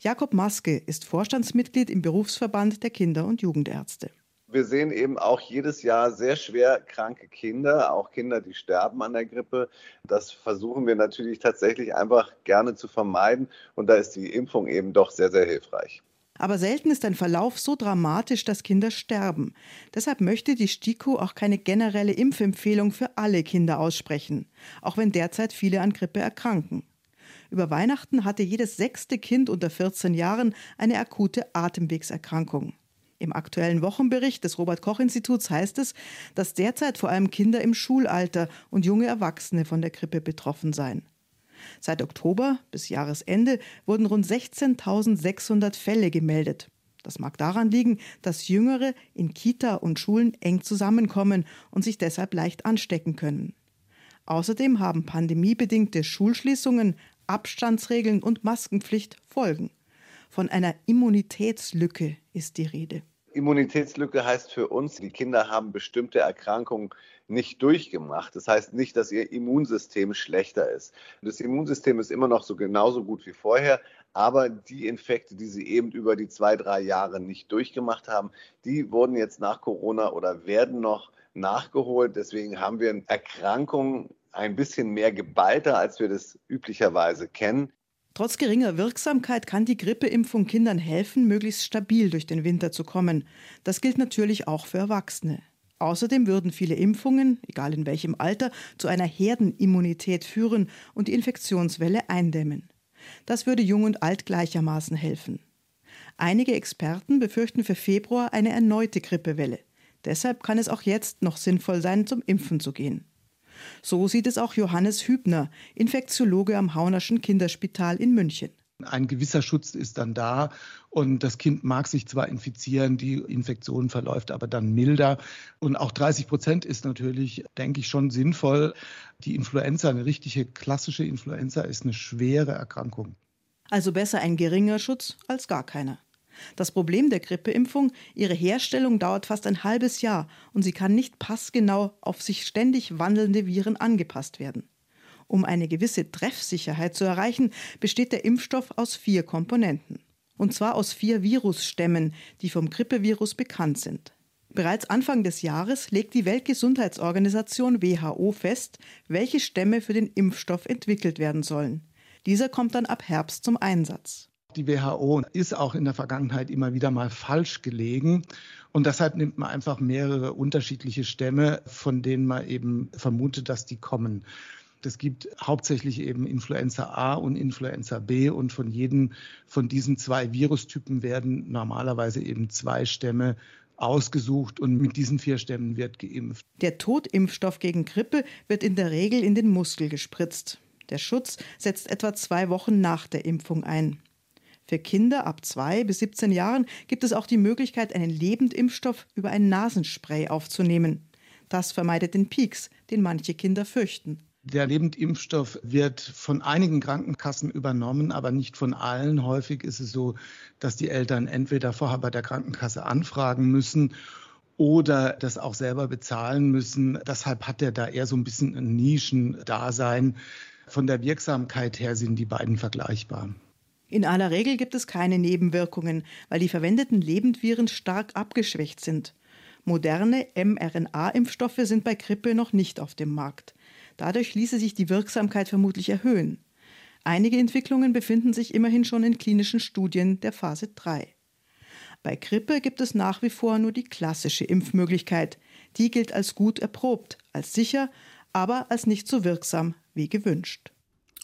Jakob 0.00 0.34
Maske 0.34 0.76
ist 0.76 1.04
Vorstandsmitglied 1.04 1.90
im 1.90 2.02
Berufsverband 2.02 2.82
der 2.82 2.90
Kinder- 2.90 3.26
und 3.26 3.42
Jugendärzte. 3.42 4.10
Wir 4.52 4.64
sehen 4.64 4.92
eben 4.92 5.18
auch 5.18 5.40
jedes 5.40 5.82
Jahr 5.82 6.10
sehr 6.10 6.36
schwer 6.36 6.78
kranke 6.80 7.26
Kinder, 7.26 7.90
auch 7.94 8.10
Kinder, 8.10 8.42
die 8.42 8.52
sterben 8.52 9.02
an 9.02 9.14
der 9.14 9.24
Grippe. 9.24 9.70
Das 10.04 10.30
versuchen 10.30 10.86
wir 10.86 10.94
natürlich 10.94 11.38
tatsächlich 11.38 11.94
einfach 11.94 12.30
gerne 12.44 12.74
zu 12.74 12.86
vermeiden. 12.86 13.48
Und 13.76 13.86
da 13.86 13.94
ist 13.94 14.10
die 14.10 14.30
Impfung 14.30 14.66
eben 14.66 14.92
doch 14.92 15.10
sehr, 15.10 15.30
sehr 15.30 15.46
hilfreich. 15.46 16.02
Aber 16.38 16.58
selten 16.58 16.90
ist 16.90 17.04
ein 17.04 17.14
Verlauf 17.14 17.58
so 17.58 17.76
dramatisch, 17.76 18.44
dass 18.44 18.62
Kinder 18.62 18.90
sterben. 18.90 19.52
Deshalb 19.94 20.20
möchte 20.20 20.54
die 20.54 20.68
STIKO 20.68 21.18
auch 21.18 21.34
keine 21.34 21.58
generelle 21.58 22.12
Impfempfehlung 22.12 22.90
für 22.90 23.16
alle 23.16 23.42
Kinder 23.42 23.78
aussprechen, 23.78 24.46
auch 24.80 24.96
wenn 24.96 25.12
derzeit 25.12 25.52
viele 25.52 25.80
an 25.80 25.92
Grippe 25.92 26.20
erkranken. 26.20 26.84
Über 27.50 27.68
Weihnachten 27.68 28.24
hatte 28.24 28.42
jedes 28.42 28.76
sechste 28.76 29.18
Kind 29.18 29.50
unter 29.50 29.68
14 29.68 30.14
Jahren 30.14 30.54
eine 30.78 30.98
akute 30.98 31.54
Atemwegserkrankung. 31.54 32.72
Im 33.18 33.32
aktuellen 33.32 33.82
Wochenbericht 33.82 34.42
des 34.42 34.58
Robert 34.58 34.82
Koch 34.82 34.98
Instituts 34.98 35.50
heißt 35.50 35.78
es, 35.78 35.94
dass 36.34 36.54
derzeit 36.54 36.98
vor 36.98 37.10
allem 37.10 37.30
Kinder 37.30 37.60
im 37.60 37.74
Schulalter 37.74 38.48
und 38.70 38.84
junge 38.84 39.06
Erwachsene 39.06 39.64
von 39.64 39.80
der 39.80 39.90
Grippe 39.90 40.20
betroffen 40.20 40.72
seien. 40.72 41.02
Seit 41.80 42.02
Oktober 42.02 42.58
bis 42.70 42.88
Jahresende 42.88 43.58
wurden 43.86 44.06
rund 44.06 44.26
16.600 44.26 45.76
Fälle 45.76 46.10
gemeldet. 46.10 46.68
Das 47.02 47.18
mag 47.18 47.36
daran 47.36 47.70
liegen, 47.70 47.98
dass 48.22 48.48
Jüngere 48.48 48.94
in 49.14 49.34
Kita 49.34 49.74
und 49.74 49.98
Schulen 49.98 50.36
eng 50.40 50.62
zusammenkommen 50.62 51.44
und 51.70 51.82
sich 51.82 51.98
deshalb 51.98 52.32
leicht 52.34 52.64
anstecken 52.64 53.16
können. 53.16 53.54
Außerdem 54.26 54.78
haben 54.78 55.04
pandemiebedingte 55.04 56.04
Schulschließungen, 56.04 56.96
Abstandsregeln 57.26 58.22
und 58.22 58.44
Maskenpflicht 58.44 59.16
Folgen. 59.28 59.70
Von 60.28 60.48
einer 60.48 60.74
Immunitätslücke 60.86 62.16
ist 62.32 62.56
die 62.56 62.66
Rede. 62.66 63.02
Immunitätslücke 63.32 64.24
heißt 64.24 64.52
für 64.52 64.68
uns, 64.68 64.96
die 64.96 65.10
Kinder 65.10 65.48
haben 65.48 65.72
bestimmte 65.72 66.20
Erkrankungen 66.20 66.90
nicht 67.32 67.62
durchgemacht. 67.62 68.36
Das 68.36 68.46
heißt 68.46 68.72
nicht, 68.72 68.96
dass 68.96 69.10
ihr 69.10 69.32
Immunsystem 69.32 70.14
schlechter 70.14 70.70
ist. 70.70 70.94
Das 71.22 71.40
Immunsystem 71.40 71.98
ist 71.98 72.10
immer 72.10 72.28
noch 72.28 72.44
so 72.44 72.54
genauso 72.54 73.02
gut 73.02 73.26
wie 73.26 73.32
vorher, 73.32 73.80
aber 74.12 74.48
die 74.48 74.86
Infekte, 74.86 75.34
die 75.34 75.48
sie 75.48 75.66
eben 75.66 75.90
über 75.90 76.14
die 76.14 76.28
zwei, 76.28 76.56
drei 76.56 76.80
Jahre 76.80 77.18
nicht 77.18 77.50
durchgemacht 77.50 78.08
haben, 78.08 78.30
die 78.64 78.92
wurden 78.92 79.16
jetzt 79.16 79.40
nach 79.40 79.60
Corona 79.60 80.12
oder 80.12 80.46
werden 80.46 80.80
noch 80.80 81.10
nachgeholt. 81.34 82.14
Deswegen 82.14 82.60
haben 82.60 82.78
wir 82.78 83.02
Erkrankungen 83.06 84.10
ein 84.32 84.54
bisschen 84.54 84.90
mehr 84.90 85.12
geballter, 85.12 85.78
als 85.78 85.98
wir 86.00 86.08
das 86.08 86.38
üblicherweise 86.48 87.28
kennen. 87.28 87.72
Trotz 88.14 88.36
geringer 88.36 88.76
Wirksamkeit 88.76 89.46
kann 89.46 89.64
die 89.64 89.78
Grippeimpfung 89.78 90.46
Kindern 90.46 90.76
helfen, 90.76 91.26
möglichst 91.26 91.64
stabil 91.64 92.10
durch 92.10 92.26
den 92.26 92.44
Winter 92.44 92.70
zu 92.70 92.84
kommen. 92.84 93.26
Das 93.64 93.80
gilt 93.80 93.96
natürlich 93.96 94.46
auch 94.48 94.66
für 94.66 94.78
Erwachsene. 94.78 95.42
Außerdem 95.82 96.28
würden 96.28 96.52
viele 96.52 96.76
Impfungen, 96.76 97.40
egal 97.48 97.74
in 97.74 97.86
welchem 97.86 98.14
Alter, 98.16 98.52
zu 98.78 98.86
einer 98.86 99.04
Herdenimmunität 99.04 100.24
führen 100.24 100.68
und 100.94 101.08
die 101.08 101.12
Infektionswelle 101.12 102.08
eindämmen. 102.08 102.68
Das 103.26 103.46
würde 103.46 103.64
Jung 103.64 103.82
und 103.82 104.00
Alt 104.00 104.24
gleichermaßen 104.24 104.96
helfen. 104.96 105.40
Einige 106.16 106.54
Experten 106.54 107.18
befürchten 107.18 107.64
für 107.64 107.74
Februar 107.74 108.32
eine 108.32 108.50
erneute 108.50 109.00
Grippewelle. 109.00 109.58
Deshalb 110.04 110.44
kann 110.44 110.56
es 110.56 110.68
auch 110.68 110.82
jetzt 110.82 111.20
noch 111.20 111.36
sinnvoll 111.36 111.82
sein, 111.82 112.06
zum 112.06 112.22
Impfen 112.26 112.60
zu 112.60 112.70
gehen. 112.70 113.04
So 113.82 114.06
sieht 114.06 114.28
es 114.28 114.38
auch 114.38 114.54
Johannes 114.54 115.08
Hübner, 115.08 115.50
Infektiologe 115.74 116.56
am 116.56 116.76
Haunerschen 116.76 117.20
Kinderspital 117.20 117.96
in 117.96 118.14
München. 118.14 118.50
Ein 118.82 119.06
gewisser 119.06 119.42
Schutz 119.42 119.74
ist 119.74 119.98
dann 119.98 120.14
da 120.14 120.50
und 120.90 121.20
das 121.20 121.38
Kind 121.38 121.62
mag 121.62 121.86
sich 121.86 122.06
zwar 122.06 122.28
infizieren, 122.28 122.96
die 122.96 123.14
Infektion 123.14 123.88
verläuft 123.88 124.30
aber 124.30 124.46
dann 124.46 124.72
milder. 124.72 125.18
Und 125.60 125.76
auch 125.76 125.92
30 125.92 126.26
Prozent 126.26 126.64
ist 126.64 126.84
natürlich, 126.84 127.44
denke 127.56 127.80
ich, 127.80 127.88
schon 127.88 128.10
sinnvoll. 128.10 128.74
Die 129.20 129.34
Influenza, 129.34 129.88
eine 129.88 130.04
richtige 130.04 130.44
klassische 130.44 131.04
Influenza, 131.04 131.62
ist 131.62 131.84
eine 131.84 131.92
schwere 131.92 132.52
Erkrankung. 132.52 133.14
Also 133.70 133.92
besser 133.92 134.20
ein 134.20 134.36
geringer 134.36 134.78
Schutz 134.78 135.16
als 135.28 135.48
gar 135.48 135.64
keiner. 135.64 135.98
Das 136.56 136.72
Problem 136.72 137.10
der 137.10 137.20
Grippeimpfung, 137.20 137.92
ihre 138.14 138.34
Herstellung 138.34 138.98
dauert 138.98 139.26
fast 139.26 139.46
ein 139.46 139.64
halbes 139.64 140.02
Jahr 140.02 140.28
und 140.52 140.62
sie 140.62 140.72
kann 140.72 140.94
nicht 140.94 141.18
passgenau 141.18 141.94
auf 142.00 142.22
sich 142.22 142.46
ständig 142.46 142.98
wandelnde 142.98 143.46
Viren 143.46 143.76
angepasst 143.76 144.40
werden. 144.40 144.68
Um 145.32 145.46
eine 145.46 145.66
gewisse 145.66 146.12
Treffsicherheit 146.12 146.94
zu 146.94 147.04
erreichen, 147.04 147.52
besteht 147.80 148.12
der 148.12 148.26
Impfstoff 148.26 148.70
aus 148.76 148.96
vier 148.96 149.22
Komponenten. 149.22 149.98
Und 150.36 150.52
zwar 150.52 150.74
aus 150.74 150.92
vier 150.92 151.22
Virusstämmen, 151.22 152.12
die 152.42 152.50
vom 152.50 152.68
Grippevirus 152.68 153.34
bekannt 153.34 153.78
sind. 153.78 154.12
Bereits 154.50 154.90
Anfang 154.90 155.24
des 155.24 155.40
Jahres 155.40 155.90
legt 155.90 156.12
die 156.12 156.26
Weltgesundheitsorganisation 156.26 157.80
WHO 157.80 158.32
fest, 158.32 158.76
welche 159.08 159.40
Stämme 159.40 159.80
für 159.80 159.94
den 159.94 160.08
Impfstoff 160.08 160.66
entwickelt 160.66 161.18
werden 161.18 161.42
sollen. 161.42 161.80
Dieser 162.26 162.50
kommt 162.50 162.74
dann 162.74 162.84
ab 162.84 163.02
Herbst 163.08 163.42
zum 163.42 163.56
Einsatz. 163.56 164.28
Die 164.54 164.68
WHO 164.68 165.22
ist 165.32 165.56
auch 165.56 165.74
in 165.74 165.86
der 165.86 165.94
Vergangenheit 165.94 166.50
immer 166.50 166.74
wieder 166.74 166.90
mal 166.90 167.08
falsch 167.08 167.62
gelegen. 167.62 168.24
Und 168.72 168.84
deshalb 168.84 169.16
nimmt 169.16 169.38
man 169.38 169.48
einfach 169.48 169.80
mehrere 169.80 170.34
unterschiedliche 170.34 171.04
Stämme, 171.04 171.62
von 171.64 172.02
denen 172.02 172.26
man 172.26 172.46
eben 172.46 172.90
vermutet, 172.92 173.48
dass 173.48 173.64
die 173.64 173.78
kommen. 173.78 174.26
Es 174.86 174.98
gibt 174.98 175.28
hauptsächlich 175.40 176.00
eben 176.00 176.26
Influenza 176.26 176.86
A 176.90 177.14
und 177.14 177.36
Influenza 177.36 177.98
B 177.98 178.30
und 178.30 178.52
von 178.52 178.70
jedem 178.70 179.12
von 179.46 179.68
diesen 179.68 179.96
zwei 179.96 180.32
Virustypen 180.32 181.02
werden 181.02 181.50
normalerweise 181.50 182.22
eben 182.22 182.50
zwei 182.50 182.84
Stämme 182.84 183.36
ausgesucht 183.76 184.60
und 184.60 184.76
mit 184.76 184.96
diesen 184.96 185.18
vier 185.18 185.38
Stämmen 185.38 185.76
wird 185.76 185.98
geimpft. 185.98 186.46
Der 186.60 186.78
Totimpfstoff 186.78 187.58
gegen 187.58 187.84
Grippe 187.84 188.24
wird 188.48 188.62
in 188.62 188.76
der 188.76 188.90
Regel 188.90 189.24
in 189.24 189.34
den 189.34 189.48
Muskel 189.48 189.88
gespritzt. 189.88 190.60
Der 190.90 190.98
Schutz 190.98 191.38
setzt 191.58 191.90
etwa 191.90 192.14
zwei 192.14 192.48
Wochen 192.48 192.80
nach 192.80 193.06
der 193.06 193.24
Impfung 193.24 193.64
ein. 193.64 193.98
Für 194.68 194.78
Kinder 194.78 195.26
ab 195.26 195.44
2 195.44 195.84
bis 195.84 195.98
17 195.98 196.30
Jahren 196.30 196.66
gibt 196.86 197.02
es 197.04 197.12
auch 197.12 197.26
die 197.26 197.36
Möglichkeit, 197.36 197.94
einen 197.94 198.10
Lebendimpfstoff 198.10 199.06
über 199.14 199.30
ein 199.30 199.48
Nasenspray 199.48 200.28
aufzunehmen. 200.28 201.08
Das 201.48 201.72
vermeidet 201.72 202.14
den 202.14 202.28
Peaks, 202.28 202.70
den 202.90 203.02
manche 203.02 203.34
Kinder 203.34 203.64
fürchten. 203.64 204.20
Der 204.44 204.66
Lebendimpfstoff 204.66 205.60
wird 205.62 206.00
von 206.00 206.42
einigen 206.42 206.80
Krankenkassen 206.80 207.48
übernommen, 207.48 208.10
aber 208.10 208.32
nicht 208.32 208.56
von 208.56 208.74
allen. 208.74 209.24
Häufig 209.24 209.62
ist 209.62 209.78
es 209.78 209.92
so, 209.92 210.16
dass 210.58 210.74
die 210.74 210.90
Eltern 210.90 211.28
entweder 211.28 211.72
vorher 211.72 211.98
bei 211.98 212.10
der 212.10 212.22
Krankenkasse 212.22 212.84
anfragen 212.84 213.52
müssen 213.52 213.94
oder 214.56 215.12
das 215.12 215.38
auch 215.38 215.54
selber 215.54 215.86
bezahlen 215.86 216.50
müssen. 216.50 216.98
Deshalb 217.06 217.46
hat 217.46 217.62
er 217.62 217.70
da 217.70 217.86
eher 217.86 218.06
so 218.06 218.16
ein 218.16 218.24
bisschen 218.24 218.56
ein 218.56 218.74
Nischendasein. 218.74 220.16
Von 220.66 220.88
der 220.88 221.02
Wirksamkeit 221.02 221.78
her 221.78 221.94
sind 221.94 222.16
die 222.16 222.24
beiden 222.24 222.58
vergleichbar. 222.58 223.28
In 223.88 224.04
aller 224.04 224.32
Regel 224.32 224.56
gibt 224.56 224.74
es 224.74 224.88
keine 224.88 225.18
Nebenwirkungen, 225.20 226.02
weil 226.28 226.40
die 226.40 226.48
verwendeten 226.48 227.00
Lebendviren 227.00 227.68
stark 227.68 228.10
abgeschwächt 228.14 228.80
sind. 228.80 229.14
Moderne 229.64 230.26
mRNA-Impfstoffe 230.34 231.60
sind 231.62 231.84
bei 231.84 231.94
Grippe 231.94 232.34
noch 232.34 232.52
nicht 232.52 232.80
auf 232.80 232.96
dem 232.96 233.14
Markt. 233.14 233.54
Dadurch 233.96 234.34
ließe 234.34 234.58
sich 234.58 234.74
die 234.74 234.88
Wirksamkeit 234.88 235.48
vermutlich 235.48 235.88
erhöhen. 235.88 236.38
Einige 237.04 237.38
Entwicklungen 237.38 237.92
befinden 237.92 238.32
sich 238.32 238.54
immerhin 238.54 238.84
schon 238.84 239.02
in 239.02 239.18
klinischen 239.18 239.60
Studien 239.60 240.20
der 240.20 240.32
Phase 240.32 240.68
3. 240.68 241.14
Bei 242.02 242.16
Grippe 242.16 242.60
gibt 242.60 242.80
es 242.80 242.94
nach 242.94 243.22
wie 243.22 243.30
vor 243.30 243.58
nur 243.58 243.72
die 243.72 243.84
klassische 243.84 244.44
Impfmöglichkeit. 244.44 245.38
Die 245.76 245.90
gilt 245.90 246.12
als 246.12 246.34
gut 246.34 246.58
erprobt, 246.58 247.18
als 247.32 247.52
sicher, 247.52 247.90
aber 248.32 248.70
als 248.70 248.86
nicht 248.86 249.06
so 249.06 249.24
wirksam 249.24 249.74
wie 249.94 250.08
gewünscht. 250.08 250.71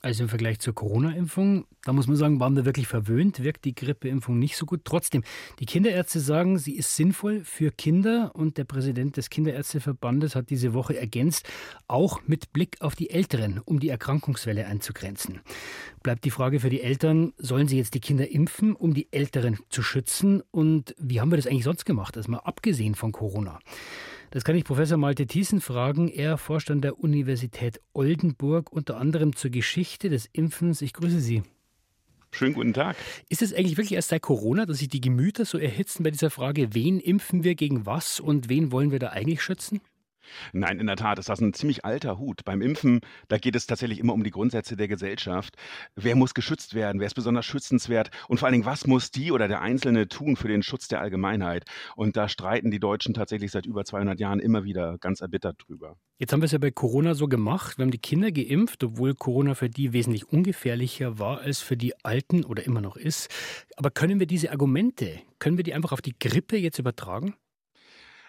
Also 0.01 0.23
im 0.23 0.29
Vergleich 0.29 0.61
zur 0.61 0.77
Corona-Impfung, 0.77 1.67
da 1.83 1.93
muss 1.93 2.07
man 2.07 2.15
sagen, 2.15 2.39
waren 2.39 2.55
wir 2.55 2.65
wirklich 2.65 2.87
verwöhnt, 2.87 3.43
wirkt 3.43 3.65
die 3.65 3.75
Grippeimpfung 3.75 4.39
nicht 4.39 4.57
so 4.57 4.65
gut. 4.65 4.83
Trotzdem, 4.85 5.25
die 5.59 5.67
Kinderärzte 5.67 6.21
sagen, 6.21 6.57
sie 6.57 6.77
ist 6.77 6.95
sinnvoll 6.95 7.43
für 7.43 7.73
Kinder 7.73 8.31
und 8.35 8.59
der 8.59 8.65
Präsident 8.65 9.17
des 9.17 9.29
Kinderärzteverbandes 9.29 10.37
hat 10.37 10.51
diese 10.51 10.73
Woche 10.73 10.97
ergänzt, 10.97 11.49
auch 11.89 12.21
mit 12.29 12.53
Blick 12.53 12.77
auf 12.81 12.95
die 12.95 13.11
Älteren, 13.11 13.61
um 13.65 13.81
die 13.81 13.89
Erkrankungswelle 13.89 14.67
einzugrenzen. 14.67 15.41
Bleibt 16.05 16.25
die 16.25 16.31
Frage 16.31 16.61
für 16.61 16.71
die 16.71 16.81
Eltern, 16.81 17.33
sollen 17.37 17.67
sie 17.67 17.79
jetzt 17.79 17.95
die 17.95 18.01
Kinder 18.01 18.31
impfen, 18.31 18.77
um 18.77 18.95
die 18.95 19.09
Älteren 19.13 19.59
zu 19.69 19.83
schützen? 19.83 20.45
Und 20.53 20.95
wie 20.97 21.21
haben 21.21 21.33
wir 21.33 21.37
das 21.37 21.49
eigentlich 21.49 21.65
sonst 21.65 21.85
gemacht, 21.87 22.17
also 22.17 22.31
mal 22.31 22.39
abgesehen 22.39 22.95
von 22.95 23.11
Corona? 23.11 23.59
Das 24.31 24.45
kann 24.45 24.57
ich 24.57 24.65
Professor 24.65 24.99
Malte 24.99 25.27
Thiessen 25.27 25.63
fragen. 25.63 26.09
Er 26.09 26.37
forscht 26.37 26.71
an 26.71 26.83
der 26.83 26.99
Universität 26.99 27.81
Oldenburg, 27.95 28.71
unter 28.71 28.99
anderem 28.99 29.35
zur 29.35 29.51
Geschichte 29.51 30.11
des 30.11 30.29
Impfens. 30.33 30.83
Ich 30.83 30.93
grüße 30.93 31.21
Sie. 31.21 31.43
Schönen 32.31 32.53
guten 32.53 32.75
Tag. 32.75 32.97
Ist 33.31 33.41
es 33.41 33.55
eigentlich 33.55 33.79
wirklich 33.79 33.95
erst 33.95 34.11
seit 34.11 34.21
Corona, 34.21 34.67
dass 34.67 34.79
sich 34.79 34.89
die 34.89 35.01
Gemüter 35.01 35.47
so 35.47 35.57
erhitzen 35.57 36.03
bei 36.03 36.11
dieser 36.11 36.29
Frage, 36.29 36.75
wen 36.75 37.01
impfen 37.01 37.43
wir 37.43 37.55
gegen 37.55 37.87
was 37.87 38.21
und 38.21 38.51
wen 38.51 38.71
wollen 38.71 38.91
wir 38.91 38.99
da 38.99 39.09
eigentlich 39.09 39.41
schützen? 39.41 39.81
Nein, 40.53 40.81
in 40.81 40.87
der 40.87 40.97
Tat 40.97 41.19
ist 41.19 41.29
das 41.29 41.41
ein 41.41 41.53
ziemlich 41.53 41.85
alter 41.85 42.19
Hut. 42.19 42.45
Beim 42.45 42.63
Impfen, 42.63 43.01
da 43.29 43.39
geht 43.39 43.57
es 43.57 43.67
tatsächlich 43.67 43.99
immer 43.99 44.13
um 44.13 44.25
die 44.25 44.31
Grundsätze 44.31 44.77
der 44.77 44.89
Gesellschaft. 44.89 45.57
Wer 45.97 46.17
muss 46.17 46.35
geschützt 46.35 46.75
werden? 46.75 47.01
Wer 47.01 47.07
ist 47.07 47.15
besonders 47.15 47.47
schützenswert? 47.47 48.11
Und 48.29 48.39
vor 48.39 48.47
allen 48.47 48.53
Dingen, 48.53 48.67
was 48.67 48.87
muss 48.87 49.11
die 49.11 49.33
oder 49.33 49.49
der 49.49 49.61
Einzelne 49.61 50.09
tun 50.09 50.37
für 50.37 50.49
den 50.49 50.63
Schutz 50.63 50.89
der 50.89 51.01
Allgemeinheit? 51.01 51.65
Und 51.97 52.17
da 52.17 52.29
streiten 52.29 52.71
die 52.71 52.81
Deutschen 52.81 53.15
tatsächlich 53.15 53.51
seit 53.51 53.67
über 53.67 53.85
200 53.85 54.19
Jahren 54.21 54.41
immer 54.41 54.65
wieder 54.65 54.99
ganz 54.99 55.21
erbittert 55.21 55.57
drüber. 55.67 55.97
Jetzt 56.19 56.33
haben 56.33 56.41
wir 56.41 56.47
es 56.47 56.53
ja 56.53 56.59
bei 56.59 56.71
Corona 56.71 57.15
so 57.15 57.29
gemacht. 57.29 57.79
Wir 57.79 57.85
haben 57.85 57.93
die 57.93 57.99
Kinder 57.99 58.33
geimpft, 58.33 58.83
obwohl 58.83 59.15
Corona 59.15 59.55
für 59.55 59.71
die 59.71 59.93
wesentlich 59.93 60.29
ungefährlicher 60.29 61.19
war 61.19 61.41
als 61.41 61.61
für 61.61 61.77
die 61.77 61.95
Alten 62.05 62.45
oder 62.45 62.65
immer 62.67 62.81
noch 62.81 62.97
ist. 62.97 63.29
Aber 63.77 63.91
können 63.91 64.19
wir 64.19 64.27
diese 64.27 64.51
Argumente, 64.51 65.21
können 65.39 65.57
wir 65.57 65.65
die 65.65 65.75
einfach 65.75 65.93
auf 65.93 66.03
die 66.03 66.19
Grippe 66.19 66.57
jetzt 66.57 66.79
übertragen? 66.79 67.35